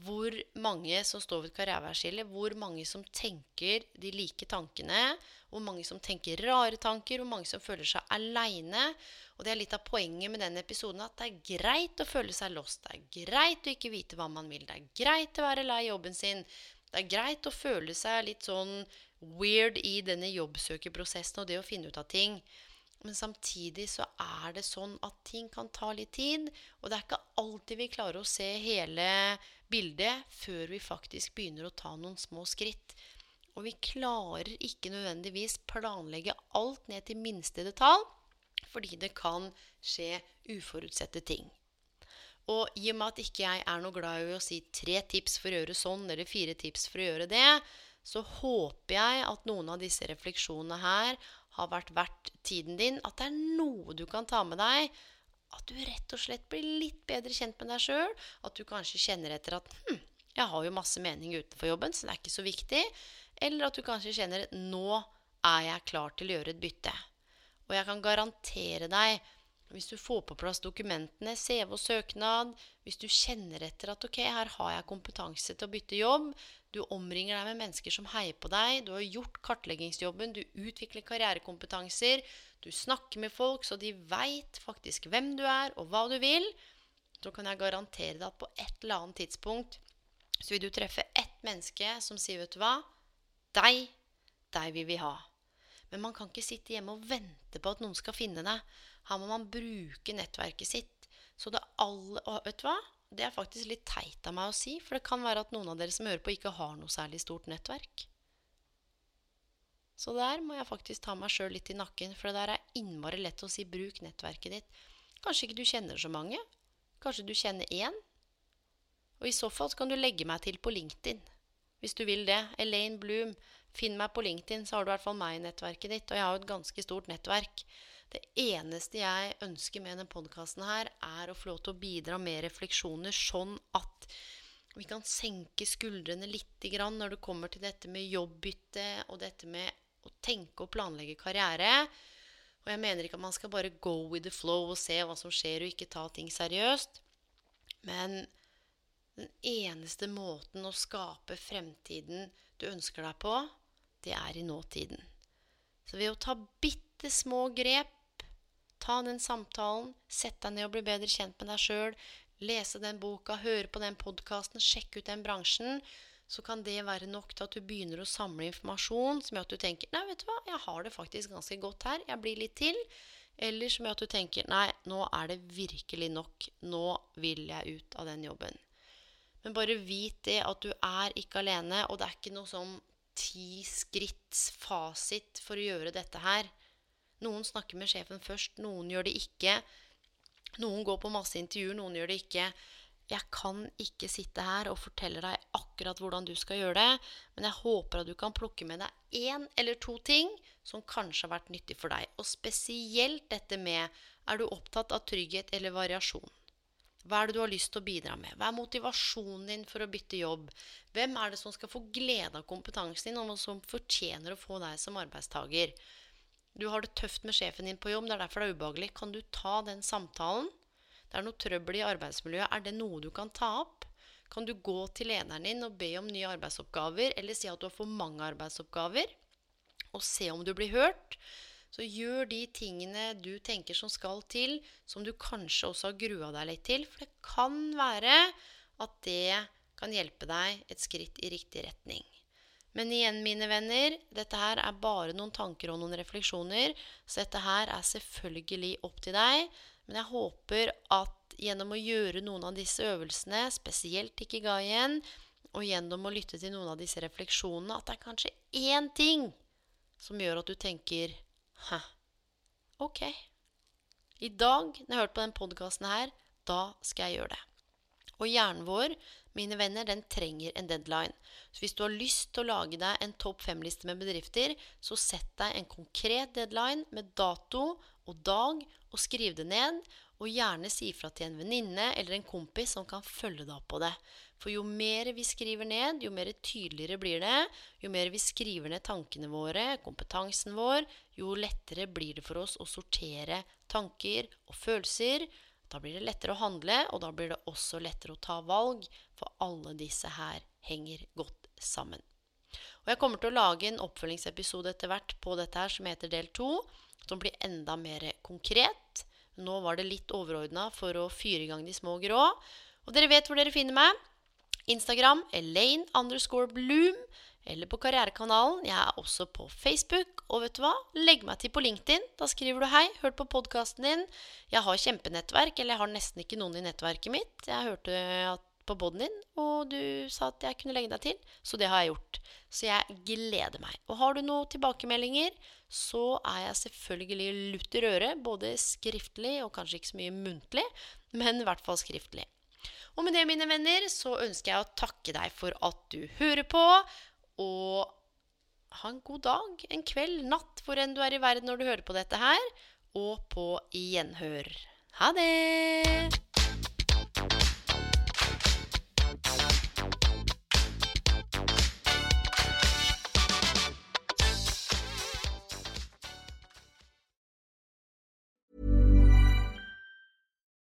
hvor 0.06 0.36
mange 0.62 1.02
som 1.08 1.24
står 1.24 1.48
ved 1.48 1.52
et 1.52 1.58
karriereveiskille, 1.58 2.30
hvor 2.30 2.54
mange 2.60 2.86
som 2.88 3.04
tenker 3.10 3.90
de 4.00 4.14
like 4.16 4.48
tankene, 4.48 5.16
hvor 5.52 5.64
mange 5.64 5.84
som 5.88 6.00
tenker 6.00 6.40
rare 6.46 6.80
tanker, 6.80 7.20
hvor 7.20 7.30
mange 7.30 7.50
som 7.50 7.62
føler 7.64 7.88
seg 7.88 8.14
aleine. 8.16 8.88
Og 9.38 9.46
det 9.46 9.54
er 9.54 9.60
litt 9.60 9.76
av 9.76 9.84
poenget 9.84 10.32
med 10.32 10.42
den 10.44 10.60
episoden 10.62 11.04
at 11.04 11.18
det 11.20 11.28
er 11.28 11.60
greit 11.60 12.02
å 12.02 12.08
føle 12.08 12.34
seg 12.36 12.56
lost. 12.56 12.86
Det 12.86 12.96
er 12.96 13.28
greit 13.28 13.68
å 13.68 13.76
ikke 13.76 13.92
vite 13.94 14.20
hva 14.20 14.30
man 14.32 14.50
vil. 14.52 14.64
Det 14.66 14.78
er 14.78 14.90
greit 15.04 15.40
å 15.42 15.48
være 15.50 15.68
lei 15.68 15.84
jobben 15.90 16.16
sin. 16.16 16.46
Det 16.92 17.04
er 17.04 17.12
greit 17.12 17.48
å 17.48 17.54
føle 17.56 17.96
seg 17.98 18.26
litt 18.28 18.48
sånn 18.48 18.82
weird 19.38 19.78
i 19.84 20.00
denne 20.06 20.32
jobbsøkerprosessen 20.32 21.44
og 21.44 21.50
det 21.50 21.60
å 21.60 21.66
finne 21.66 21.92
ut 21.92 22.00
av 22.00 22.08
ting. 22.10 22.40
Men 23.04 23.18
samtidig 23.18 23.88
så 23.90 24.06
er 24.22 24.54
det 24.56 24.64
sånn 24.66 24.94
at 25.06 25.16
ting 25.26 25.48
kan 25.50 25.72
ta 25.74 25.90
litt 25.96 26.14
tid. 26.18 26.50
Og 26.82 26.90
det 26.90 26.98
er 26.98 27.06
ikke 27.06 27.24
alltid 27.42 27.80
vi 27.80 27.90
klarer 27.96 28.22
å 28.22 28.28
se 28.28 28.48
hele 28.62 29.08
bildet 29.72 30.28
før 30.36 30.68
vi 30.70 30.82
faktisk 30.84 31.34
begynner 31.38 31.70
å 31.70 31.76
ta 31.76 31.96
noen 31.96 32.18
små 32.20 32.46
skritt. 32.50 32.96
Og 33.58 33.66
vi 33.68 33.74
klarer 33.84 34.52
ikke 34.64 34.92
nødvendigvis 34.94 35.58
planlegge 35.70 36.36
alt 36.58 36.88
ned 36.92 37.04
til 37.08 37.20
minste 37.20 37.66
detalj, 37.68 38.06
fordi 38.72 38.96
det 39.02 39.12
kan 39.18 39.50
skje 39.84 40.22
uforutsette 40.54 41.24
ting. 41.28 41.50
Og 42.50 42.72
i 42.80 42.90
og 42.92 42.98
med 42.98 43.12
at 43.12 43.22
ikke 43.22 43.44
jeg 43.44 43.64
er 43.68 43.84
noe 43.84 43.96
glad 43.96 44.26
i 44.26 44.36
å 44.36 44.42
si 44.44 44.62
tre 44.74 45.02
tips 45.14 45.38
for 45.42 45.52
å 45.52 45.62
gjøre 45.62 45.78
sånn, 45.78 46.08
eller 46.10 46.30
fire 46.30 46.56
tips 46.58 46.88
for 46.90 47.04
å 47.04 47.08
gjøre 47.10 47.30
det, 47.32 47.48
så 48.04 48.24
håper 48.26 48.96
jeg 48.96 49.26
at 49.28 49.48
noen 49.50 49.70
av 49.76 49.82
disse 49.82 50.08
refleksjonene 50.10 50.80
her 50.82 51.20
har 51.58 51.72
vært 51.72 51.92
verdt 51.94 52.32
tiden 52.48 52.80
din. 52.80 52.98
At 53.06 53.20
det 53.20 53.30
er 53.30 53.58
noe 53.60 53.96
du 53.98 54.08
kan 54.10 54.26
ta 54.26 54.42
med 54.48 54.62
deg. 54.62 54.90
At 55.52 55.68
du 55.68 55.76
rett 55.76 56.16
og 56.16 56.22
slett 56.24 56.48
blir 56.50 56.66
litt 56.82 57.04
bedre 57.10 57.34
kjent 57.36 57.60
med 57.60 57.70
deg 57.74 57.84
sjøl. 57.84 58.16
At 58.48 58.58
du 58.58 58.64
kanskje 58.68 59.04
kjenner 59.04 59.36
etter 59.36 59.60
at 59.60 59.68
hm, 59.84 60.00
jeg 60.38 60.48
har 60.54 60.66
jo 60.66 60.74
masse 60.74 61.04
mening 61.04 61.36
utenfor 61.36 61.74
jobben, 61.74 61.94
så 61.94 62.08
det 62.08 62.16
er 62.16 62.22
ikke 62.22 62.34
så 62.34 62.46
viktig. 62.46 62.82
Eller 63.42 63.68
at 63.68 63.78
du 63.78 63.84
kanskje 63.86 64.14
kjenner 64.16 64.48
nå 64.54 65.02
er 65.48 65.62
jeg 65.68 65.88
klar 65.90 66.14
til 66.16 66.30
å 66.30 66.38
gjøre 66.38 66.54
et 66.54 66.62
bytte. 66.62 66.94
Og 67.70 67.78
jeg 67.78 67.88
kan 67.88 68.04
garantere 68.04 68.90
deg 68.92 69.22
hvis 69.72 69.88
du 69.88 69.96
får 69.96 70.26
på 70.28 70.36
plass 70.36 70.60
dokumentene, 70.60 71.34
CV 71.40 71.70
og 71.72 71.80
søknad, 71.80 72.50
hvis 72.84 73.00
du 73.00 73.06
kjenner 73.08 73.64
etter 73.64 73.94
at 73.94 74.04
ok, 74.04 74.20
her 74.20 74.52
har 74.58 74.74
jeg 74.76 74.88
kompetanse 74.90 75.56
til 75.56 75.68
å 75.68 75.72
bytte 75.72 76.00
jobb, 76.00 76.26
du 76.76 76.82
omringer 76.92 77.38
deg 77.38 77.50
med 77.52 77.62
mennesker 77.64 77.96
som 77.96 78.10
heier 78.12 78.36
på 78.36 78.52
deg, 78.52 78.86
du 78.88 78.92
har 78.96 79.06
gjort 79.06 79.40
kartleggingsjobben, 79.48 80.36
du 80.36 80.42
utvikler 80.68 81.06
karrierekompetanser, 81.08 82.24
du 82.62 82.70
snakker 82.76 83.24
med 83.24 83.34
folk 83.34 83.66
så 83.68 83.80
de 83.80 83.94
veit 84.12 84.60
faktisk 84.62 85.08
hvem 85.12 85.34
du 85.40 85.46
er 85.48 85.74
og 85.80 85.88
hva 85.92 86.06
du 86.12 86.18
vil, 86.22 86.46
så 87.22 87.32
kan 87.34 87.48
jeg 87.48 87.62
garantere 87.62 88.20
deg 88.20 88.28
at 88.28 88.40
på 88.42 88.50
et 88.58 88.76
eller 88.84 89.06
annet 89.06 89.24
tidspunkt 89.24 89.80
så 90.42 90.56
vil 90.56 90.66
du 90.66 90.72
treffe 90.74 91.06
ett 91.16 91.38
menneske 91.46 91.96
som 92.02 92.20
sier, 92.20 92.42
vet 92.42 92.56
du 92.56 92.62
hva, 92.62 92.80
deg, 93.58 93.90
deg 94.56 94.74
vil 94.76 94.88
vi 94.90 94.98
ha. 95.02 95.14
Men 95.92 96.06
man 96.06 96.16
kan 96.16 96.32
ikke 96.32 96.46
sitte 96.46 96.76
hjemme 96.76 96.96
og 96.96 97.06
vente 97.08 97.60
på 97.60 97.74
at 97.74 97.84
noen 97.84 97.96
skal 97.98 98.16
finne 98.16 98.44
deg. 98.46 98.64
Her 99.10 99.20
må 99.20 99.28
man 99.28 99.50
bruke 99.52 100.16
nettverket 100.16 100.70
sitt. 100.70 101.08
Så 101.36 101.52
det 101.52 101.62
alle 101.82 102.22
Og 102.30 102.46
vet 102.46 102.62
du 102.62 102.68
hva? 102.68 102.78
Det 103.12 103.26
er 103.26 103.34
faktisk 103.36 103.68
litt 103.68 103.84
teit 103.84 104.28
av 104.30 104.36
meg 104.38 104.52
å 104.52 104.56
si, 104.56 104.78
for 104.80 104.96
det 104.96 105.04
kan 105.04 105.24
være 105.26 105.44
at 105.44 105.52
noen 105.52 105.74
av 105.74 105.80
dere 105.80 105.92
som 105.92 106.08
hører 106.08 106.24
på, 106.24 106.32
ikke 106.32 106.54
har 106.56 106.78
noe 106.80 106.92
særlig 106.92 107.20
stort 107.20 107.50
nettverk. 107.52 108.06
Så 110.00 110.14
der 110.16 110.40
må 110.42 110.56
jeg 110.56 110.70
faktisk 110.70 111.04
ta 111.04 111.14
meg 111.20 111.30
sjøl 111.30 111.52
litt 111.52 111.70
i 111.74 111.76
nakken, 111.76 112.16
for 112.16 112.32
det 112.32 112.40
der 112.40 112.54
er 112.56 112.80
innmari 112.80 113.20
lett 113.20 113.44
å 113.44 113.50
si 113.52 113.66
'bruk 113.68 114.00
nettverket 114.02 114.56
ditt'. 114.56 114.80
Kanskje 115.22 115.50
ikke 115.50 115.60
du 115.60 115.68
kjenner 115.68 116.00
så 116.00 116.10
mange. 116.10 116.40
Kanskje 117.04 117.28
du 117.28 117.36
kjenner 117.36 117.68
én. 117.68 117.94
Og 119.20 119.28
i 119.28 119.36
så 119.36 119.52
fall 119.54 119.70
så 119.70 119.78
kan 119.78 119.92
du 119.92 119.96
legge 120.00 120.26
meg 120.26 120.42
til 120.42 120.58
på 120.58 120.74
LinkedIn. 120.74 121.20
Hvis 121.82 121.98
du 121.98 122.06
vil 122.08 122.28
det. 122.28 122.42
Elaine 122.62 123.02
Bloom. 123.02 123.34
Finn 123.72 123.96
meg 123.98 124.12
på 124.12 124.24
LinkedIn, 124.26 124.66
så 124.68 124.78
har 124.78 124.84
du 124.84 124.92
i 124.92 124.94
hvert 124.94 125.06
fall 125.06 125.16
meg 125.16 125.38
i 125.38 125.44
nettverket 125.46 125.94
ditt. 125.94 126.12
Og 126.12 126.18
jeg 126.18 126.26
har 126.26 126.36
jo 126.36 126.42
et 126.42 126.50
ganske 126.50 126.84
stort 126.84 127.08
nettverk. 127.08 127.64
Det 128.12 128.20
eneste 128.44 129.00
jeg 129.00 129.36
ønsker 129.46 129.84
med 129.84 129.96
denne 129.96 130.12
podkasten 130.12 130.66
her, 130.68 130.90
er 131.22 131.32
å 131.32 131.36
få 131.38 131.54
lov 131.54 131.62
til 131.64 131.72
å 131.72 131.80
bidra 131.80 132.18
med 132.20 132.42
refleksjoner, 132.44 133.16
sånn 133.16 133.56
at 133.78 134.08
vi 134.76 134.88
kan 134.88 135.04
senke 135.08 135.68
skuldrene 135.68 136.28
litt 136.32 136.64
når 136.64 137.16
det 137.16 137.24
kommer 137.24 137.52
til 137.52 137.64
dette 137.64 137.90
med 137.92 138.08
jobbbytte 138.08 139.06
og 139.10 139.20
dette 139.20 139.48
med 139.48 139.72
å 140.08 140.12
tenke 140.24 140.64
og 140.64 140.72
planlegge 140.72 141.16
karriere. 141.20 141.88
Og 142.64 142.70
jeg 142.72 142.80
mener 142.80 143.04
ikke 143.04 143.18
at 143.18 143.26
man 143.26 143.36
skal 143.36 143.50
bare 143.50 143.74
go 143.82 144.08
with 144.08 144.24
the 144.24 144.32
flow 144.32 144.70
og 144.72 144.78
se 144.78 145.00
hva 145.04 145.16
som 145.18 145.32
skjer, 145.32 145.64
og 145.64 145.74
ikke 145.74 145.90
ta 145.92 146.06
ting 146.14 146.30
seriøst. 146.32 147.02
Men 147.88 148.22
den 149.20 149.30
eneste 149.42 150.08
måten 150.08 150.66
å 150.66 150.74
skape 150.76 151.36
fremtiden 151.40 152.30
du 152.62 152.68
ønsker 152.70 153.04
deg 153.06 153.18
på, 153.22 153.34
det 154.06 154.14
er 154.18 154.38
i 154.38 154.46
nåtiden. 154.46 155.02
Så 155.90 155.98
ved 156.00 156.14
å 156.14 156.20
ta 156.20 156.38
bitte 156.62 157.10
små 157.12 157.50
grep 157.56 157.98
Ta 158.82 159.02
den 159.06 159.20
samtalen, 159.22 159.92
sett 160.10 160.40
deg 160.42 160.56
ned 160.56 160.66
og 160.66 160.72
bli 160.74 160.82
bedre 160.86 161.10
kjent 161.10 161.36
med 161.38 161.52
deg 161.52 161.62
sjøl. 161.62 161.98
Lese 162.42 162.80
den 162.82 162.98
boka, 162.98 163.36
høre 163.44 163.70
på 163.70 163.82
den 163.84 163.94
podkasten, 163.94 164.64
sjekke 164.64 165.00
ut 165.04 165.10
den 165.12 165.22
bransjen. 165.22 165.84
Så 166.26 166.42
kan 166.42 166.64
det 166.66 166.80
være 166.88 167.10
nok 167.12 167.36
til 167.36 167.46
at 167.46 167.54
du 167.54 167.62
begynner 167.62 168.02
å 168.02 168.10
samle 168.10 168.48
informasjon 168.50 169.22
som 169.22 169.38
gjør 169.38 169.46
at 169.46 169.54
du 169.54 169.62
tenker 169.62 169.92
Nei, 169.94 170.02
vet 170.10 170.24
du 170.24 170.26
hva, 170.32 170.40
jeg 170.48 170.64
har 170.66 170.82
det 170.88 170.94
faktisk 170.96 171.36
ganske 171.36 171.60
godt 171.62 171.86
her. 171.92 172.02
Jeg 172.08 172.24
blir 172.24 172.42
litt 172.42 172.58
til. 172.58 172.80
Eller 173.38 173.70
som 173.70 173.86
gjør 173.86 174.00
at 174.00 174.02
du 174.02 174.14
tenker 174.16 174.50
Nei, 174.50 174.66
nå 174.90 175.04
er 175.06 175.30
det 175.30 175.40
virkelig 175.54 176.10
nok. 176.18 176.50
Nå 176.74 176.86
vil 177.22 177.46
jeg 177.52 177.78
ut 177.78 178.02
av 178.02 178.10
den 178.10 178.26
jobben. 178.32 178.58
Men 179.44 179.56
bare 179.58 179.78
vit 179.82 180.20
det 180.28 180.40
at 180.46 180.62
du 180.62 180.70
er 180.72 181.14
ikke 181.18 181.42
alene, 181.42 181.86
og 181.90 182.00
det 182.00 182.08
er 182.08 182.18
ikke 182.18 182.34
noe 182.36 182.50
sånn 182.50 182.76
ti 183.18 183.62
skritts 183.68 184.50
fasit 184.62 185.42
for 185.44 185.60
å 185.60 185.66
gjøre 185.66 185.94
dette 185.96 186.22
her. 186.22 186.50
Noen 187.26 187.46
snakker 187.46 187.78
med 187.78 187.90
sjefen 187.92 188.22
først, 188.24 188.62
noen 188.62 188.90
gjør 188.90 189.08
det 189.08 189.16
ikke. 189.18 189.60
Noen 190.62 190.86
går 190.86 191.02
på 191.02 191.12
masse 191.14 191.38
intervjuer, 191.40 191.78
noen 191.78 191.98
gjør 192.00 192.12
det 192.12 192.22
ikke. 192.24 192.48
Jeg 193.12 193.28
kan 193.34 193.66
ikke 193.82 194.08
sitte 194.08 194.44
her 194.46 194.70
og 194.72 194.80
fortelle 194.80 195.22
deg 195.24 195.50
akkurat 195.58 196.00
hvordan 196.00 196.28
du 196.28 196.32
skal 196.40 196.62
gjøre 196.62 196.78
det, 196.80 197.10
men 197.36 197.48
jeg 197.50 197.60
håper 197.60 198.02
at 198.02 198.08
du 198.08 198.14
kan 198.20 198.36
plukke 198.36 198.68
med 198.70 198.80
deg 198.84 199.26
én 199.28 199.48
eller 199.60 199.80
to 199.84 199.98
ting 200.08 200.32
som 200.64 200.86
kanskje 200.88 201.28
har 201.28 201.34
vært 201.36 201.52
nyttig 201.52 201.76
for 201.82 201.92
deg. 201.92 202.08
Og 202.22 202.28
spesielt 202.30 203.28
dette 203.34 203.60
med 203.60 203.90
er 204.32 204.40
du 204.40 204.46
opptatt 204.48 204.96
av 204.96 205.04
trygghet 205.10 205.52
eller 205.58 205.76
variasjon? 205.76 206.30
Hva 207.08 207.22
er 207.22 207.30
det 207.30 207.36
du 207.38 207.42
har 207.42 207.52
lyst 207.52 207.72
til 207.74 207.82
å 207.82 207.86
bidra 207.86 208.16
med? 208.20 208.36
Hva 208.38 208.50
er 208.52 208.58
motivasjonen 208.58 209.48
din 209.50 209.66
for 209.70 209.84
å 209.84 209.90
bytte 209.90 210.20
jobb? 210.20 210.52
Hvem 210.94 211.18
er 211.18 211.34
det 211.34 211.40
som 211.42 211.54
skal 211.56 211.72
få 211.72 211.84
glede 211.94 212.38
av 212.38 212.48
kompetansen 212.50 213.12
din, 213.12 213.20
og 213.22 213.40
som 213.42 213.62
fortjener 213.66 214.36
å 214.36 214.40
få 214.40 214.60
deg 214.62 214.78
som 214.82 215.00
arbeidstaker? 215.02 215.74
Du 216.54 216.68
har 216.70 216.84
det 216.84 216.94
tøft 217.00 217.24
med 217.24 217.36
sjefen 217.36 217.70
din 217.70 217.80
på 217.80 217.94
jobb, 217.94 218.10
det 218.10 218.18
er 218.18 218.26
derfor 218.26 218.44
det 218.44 218.52
er 218.52 218.58
ubehagelig. 218.58 218.92
Kan 218.98 219.14
du 219.16 219.22
ta 219.34 219.62
den 219.66 219.82
samtalen? 219.86 220.50
Det 221.12 221.20
er 221.20 221.26
noe 221.26 221.40
trøbbel 221.44 221.80
i 221.80 221.86
arbeidsmiljøet. 221.88 222.52
Er 222.52 222.64
det 222.64 222.76
noe 222.76 223.02
du 223.04 223.10
kan 223.16 223.32
ta 223.36 223.54
opp? 223.64 223.88
Kan 224.32 224.46
du 224.48 224.54
gå 224.56 224.80
til 224.96 225.10
lederen 225.12 225.44
din 225.44 225.66
og 225.68 225.76
be 225.80 225.90
om 226.00 226.08
nye 226.08 226.30
arbeidsoppgaver, 226.30 227.18
eller 227.20 227.36
si 227.36 227.50
at 227.52 227.60
du 227.60 227.68
har 227.68 227.76
for 227.76 227.90
mange 227.90 228.24
arbeidsoppgaver, 228.24 229.10
og 229.92 230.04
se 230.08 230.30
om 230.32 230.46
du 230.48 230.54
blir 230.56 230.72
hørt? 230.72 231.18
Så 231.72 231.86
gjør 231.88 232.28
de 232.28 232.42
tingene 232.52 233.14
du 233.24 233.38
tenker 233.40 233.78
som 233.78 233.90
skal 233.92 234.20
til, 234.32 234.58
som 234.86 235.06
du 235.08 235.14
kanskje 235.16 235.70
også 235.72 235.92
har 235.92 236.00
grua 236.02 236.32
deg 236.36 236.50
litt 236.50 236.66
til. 236.68 236.84
For 236.90 237.06
det 237.06 237.12
kan 237.24 237.60
være 237.80 238.18
at 238.84 238.98
det 239.08 239.40
kan 239.80 239.94
hjelpe 239.96 240.28
deg 240.30 240.66
et 240.70 240.84
skritt 240.84 241.22
i 241.24 241.32
riktig 241.32 241.64
retning. 241.66 242.04
Men 242.76 242.92
igjen, 242.96 243.20
mine 243.24 243.48
venner, 243.52 243.98
dette 244.16 244.38
her 244.40 244.60
er 244.64 244.78
bare 244.84 245.16
noen 245.16 245.34
tanker 245.36 245.74
og 245.74 245.82
noen 245.82 245.98
refleksjoner. 246.00 246.76
Så 247.04 247.24
dette 247.24 247.42
her 247.44 247.72
er 247.72 247.88
selvfølgelig 247.88 248.78
opp 248.88 249.02
til 249.04 249.16
deg. 249.16 249.48
Men 249.88 250.00
jeg 250.00 250.12
håper 250.12 250.72
at 250.96 251.36
gjennom 251.42 251.74
å 251.74 251.80
gjøre 251.80 252.24
noen 252.24 252.46
av 252.48 252.56
disse 252.56 252.86
øvelsene, 252.86 253.48
spesielt 253.52 254.24
ikke 254.24 254.44
ga 254.46 254.60
igjen, 254.64 255.00
og 255.52 255.66
gjennom 255.68 256.08
å 256.08 256.14
lytte 256.14 256.40
til 256.40 256.54
noen 256.54 256.70
av 256.72 256.80
disse 256.80 257.02
refleksjonene, 257.04 257.76
at 257.76 257.88
det 257.88 257.98
er 257.98 258.06
kanskje 258.06 258.32
én 258.56 258.88
ting 258.96 259.28
som 260.00 260.20
gjør 260.22 260.40
at 260.42 260.48
du 260.48 260.56
tenker 260.56 261.12
Hæ, 261.70 261.78
ok. 262.80 263.02
I 264.22 264.30
dag, 264.30 264.66
når 264.66 264.88
jeg 264.88 264.98
har 264.98 265.04
hørt 265.06 265.14
på 265.14 265.22
den 265.22 265.34
podkasten 265.38 265.86
her, 265.86 266.12
da 266.48 266.74
skal 266.82 267.10
jeg 267.12 267.20
gjøre 267.20 267.34
det. 267.36 267.42
Og 268.22 268.30
hjernen 268.30 268.66
vår, 268.66 268.96
mine 269.38 269.58
venner, 269.58 269.86
den 269.86 270.04
trenger 270.10 270.54
en 270.58 270.70
deadline. 270.70 271.14
Så 271.52 271.64
hvis 271.64 271.74
du 271.78 271.84
har 271.86 271.94
lyst 271.94 272.34
til 272.34 272.44
å 272.44 272.50
lage 272.52 272.80
deg 272.82 273.02
en 273.02 273.14
topp 273.22 273.42
fem-liste 273.46 273.90
med 273.90 274.02
bedrifter, 274.02 274.54
så 274.82 274.98
sett 275.00 275.30
deg 275.42 275.58
en 275.58 275.70
konkret 275.70 276.34
deadline 276.38 276.86
med 276.94 277.14
dato 277.18 277.64
og 278.10 278.26
dag, 278.26 278.62
og 278.92 279.00
skriv 279.00 279.38
det 279.38 279.48
ned. 279.50 279.82
Og 280.22 280.30
gjerne 280.30 280.70
si 280.70 280.92
fra 280.94 281.10
til 281.10 281.32
en 281.32 281.40
venninne 281.42 281.92
eller 281.98 282.14
en 282.18 282.26
kompis 282.28 282.76
som 282.78 282.86
kan 282.86 283.02
følge 283.02 283.48
deg 283.48 283.56
opp 283.56 283.68
på 283.74 283.80
det. 283.82 283.94
For 284.42 284.54
jo 284.54 284.62
mer 284.66 285.10
vi 285.18 285.26
skriver 285.26 285.66
ned, 285.66 286.04
jo 286.06 286.12
mer 286.14 286.30
tydeligere 286.46 287.00
blir 287.02 287.24
det. 287.24 287.40
Jo 287.82 287.90
mer 287.94 288.10
vi 288.14 288.22
skriver 288.22 288.70
ned 288.70 288.86
tankene 288.86 289.30
våre, 289.32 289.80
kompetansen 289.86 290.54
vår, 290.58 290.86
jo 291.18 291.34
lettere 291.38 291.90
blir 291.90 292.20
det 292.20 292.26
for 292.26 292.42
oss 292.44 292.58
å 292.62 292.70
sortere 292.70 293.42
tanker 293.72 294.30
og 294.50 294.58
følelser 294.58 295.26
da 295.72 295.80
blir 295.80 295.96
det 295.96 296.04
lettere 296.04 296.34
å 296.34 296.42
handle, 296.42 296.78
og 296.92 297.00
da 297.00 297.12
blir 297.16 297.32
det 297.32 297.40
også 297.48 297.80
lettere 297.80 298.18
å 298.18 298.20
ta 298.20 298.42
valg, 298.44 298.84
for 299.16 299.32
alle 299.44 299.72
disse 299.80 300.10
her 300.18 300.44
henger 300.68 301.06
godt 301.16 301.48
sammen. 301.56 302.02
Og 302.84 302.92
jeg 302.92 303.00
kommer 303.00 303.22
til 303.22 303.32
å 303.32 303.38
lage 303.38 303.70
en 303.70 303.80
oppfølgingsepisode 303.80 304.74
etter 304.74 304.92
hvert 304.92 305.16
på 305.24 305.38
dette 305.40 305.62
her 305.64 305.72
som 305.72 305.88
heter 305.88 306.12
del 306.12 306.28
to, 306.36 306.50
som 307.08 307.22
blir 307.22 307.38
enda 307.46 307.78
mer 307.80 308.04
konkret. 308.26 309.06
Nå 309.40 309.60
var 309.64 309.80
det 309.80 309.88
litt 309.88 310.12
overordna 310.12 310.70
for 310.76 310.98
å 311.00 311.10
fyre 311.12 311.46
i 311.46 311.50
gang 311.52 311.64
de 311.66 311.74
små 311.76 311.98
grå. 312.04 312.24
Og 312.88 312.96
dere 312.96 313.12
vet 313.12 313.30
hvor 313.30 313.40
dere 313.40 313.54
finner 313.54 313.78
meg. 313.78 314.08
Instagram 314.70 315.24
Elaine 315.34 315.88
underscore 315.98 316.52
Bloom 316.52 316.98
eller 317.50 317.66
på 317.66 317.80
Karrierekanalen. 317.82 318.66
Jeg 318.68 318.78
er 318.78 319.00
også 319.02 319.26
på 319.34 319.48
Facebook. 319.50 320.22
Og 320.30 320.44
vet 320.44 320.58
du 320.58 320.62
hva? 320.66 320.74
Legg 321.00 321.26
meg 321.26 321.42
til 321.42 321.54
på 321.54 321.64
LinkedIn. 321.64 322.04
Da 322.20 322.28
skriver 322.30 322.62
du 322.62 322.68
'hei, 322.70 322.88
hørt 323.02 323.18
på 323.18 323.26
podkasten 323.26 323.86
din'. 323.86 324.08
Jeg 324.52 324.62
har 324.62 324.78
kjempenettverk, 324.78 325.60
eller 325.60 325.74
jeg 325.74 325.82
har 325.82 325.88
nesten 325.88 326.22
ikke 326.22 326.38
noen 326.38 326.56
i 326.56 326.62
nettverket 326.62 327.12
mitt. 327.12 327.48
Jeg 327.48 327.66
hørte 327.66 327.92
at 328.36 328.51
på 328.68 328.76
poden 328.80 329.06
din, 329.06 329.16
og 329.42 329.72
du 329.72 330.10
sa 330.12 330.30
at 330.32 330.44
jeg 330.46 330.60
kunne 330.60 330.76
legge 330.76 330.92
deg 330.94 331.04
til. 331.06 331.32
Så 331.44 331.60
det 331.60 331.70
har 331.72 331.84
jeg 331.84 331.94
gjort. 331.94 332.20
Så 332.52 332.68
jeg 332.68 332.98
gleder 333.08 333.62
meg. 333.64 333.78
Og 333.90 334.00
har 334.02 334.16
du 334.16 334.22
noen 334.26 334.50
tilbakemeldinger, 334.52 335.34
så 335.72 336.20
er 336.28 336.48
jeg 336.48 336.60
selvfølgelig 336.66 337.30
lutter 337.56 337.88
øre, 337.88 338.12
både 338.20 338.54
skriftlig 338.60 339.38
og 339.46 339.54
kanskje 339.56 339.80
ikke 339.80 339.92
så 339.94 340.02
mye 340.02 340.14
muntlig, 340.16 340.68
men 341.16 341.42
i 341.42 341.48
hvert 341.48 341.64
fall 341.66 341.80
skriftlig. 341.80 342.28
Og 343.00 343.06
med 343.08 343.16
det, 343.16 343.24
mine 343.30 343.48
venner, 343.48 343.88
så 343.92 344.18
ønsker 344.20 344.52
jeg 344.52 344.64
å 344.66 344.72
takke 344.78 345.16
deg 345.16 345.32
for 345.36 345.56
at 345.64 345.80
du 345.94 346.04
hører 346.20 346.44
på. 346.52 346.66
Og 347.42 347.88
ha 348.82 348.92
en 348.92 349.00
god 349.08 349.24
dag, 349.28 349.64
en 349.72 349.86
kveld, 349.88 350.26
natt, 350.28 350.64
hvor 350.66 350.80
enn 350.80 350.96
du 350.96 351.02
er 351.04 351.16
i 351.16 351.24
verden 351.24 351.50
når 351.50 351.62
du 351.62 351.68
hører 351.70 351.86
på 351.88 351.96
dette 351.98 352.20
her. 352.20 352.52
Og 353.00 353.24
på 353.32 353.54
gjenhør. 353.72 354.52
Ha 355.00 355.14
det! 355.16 356.31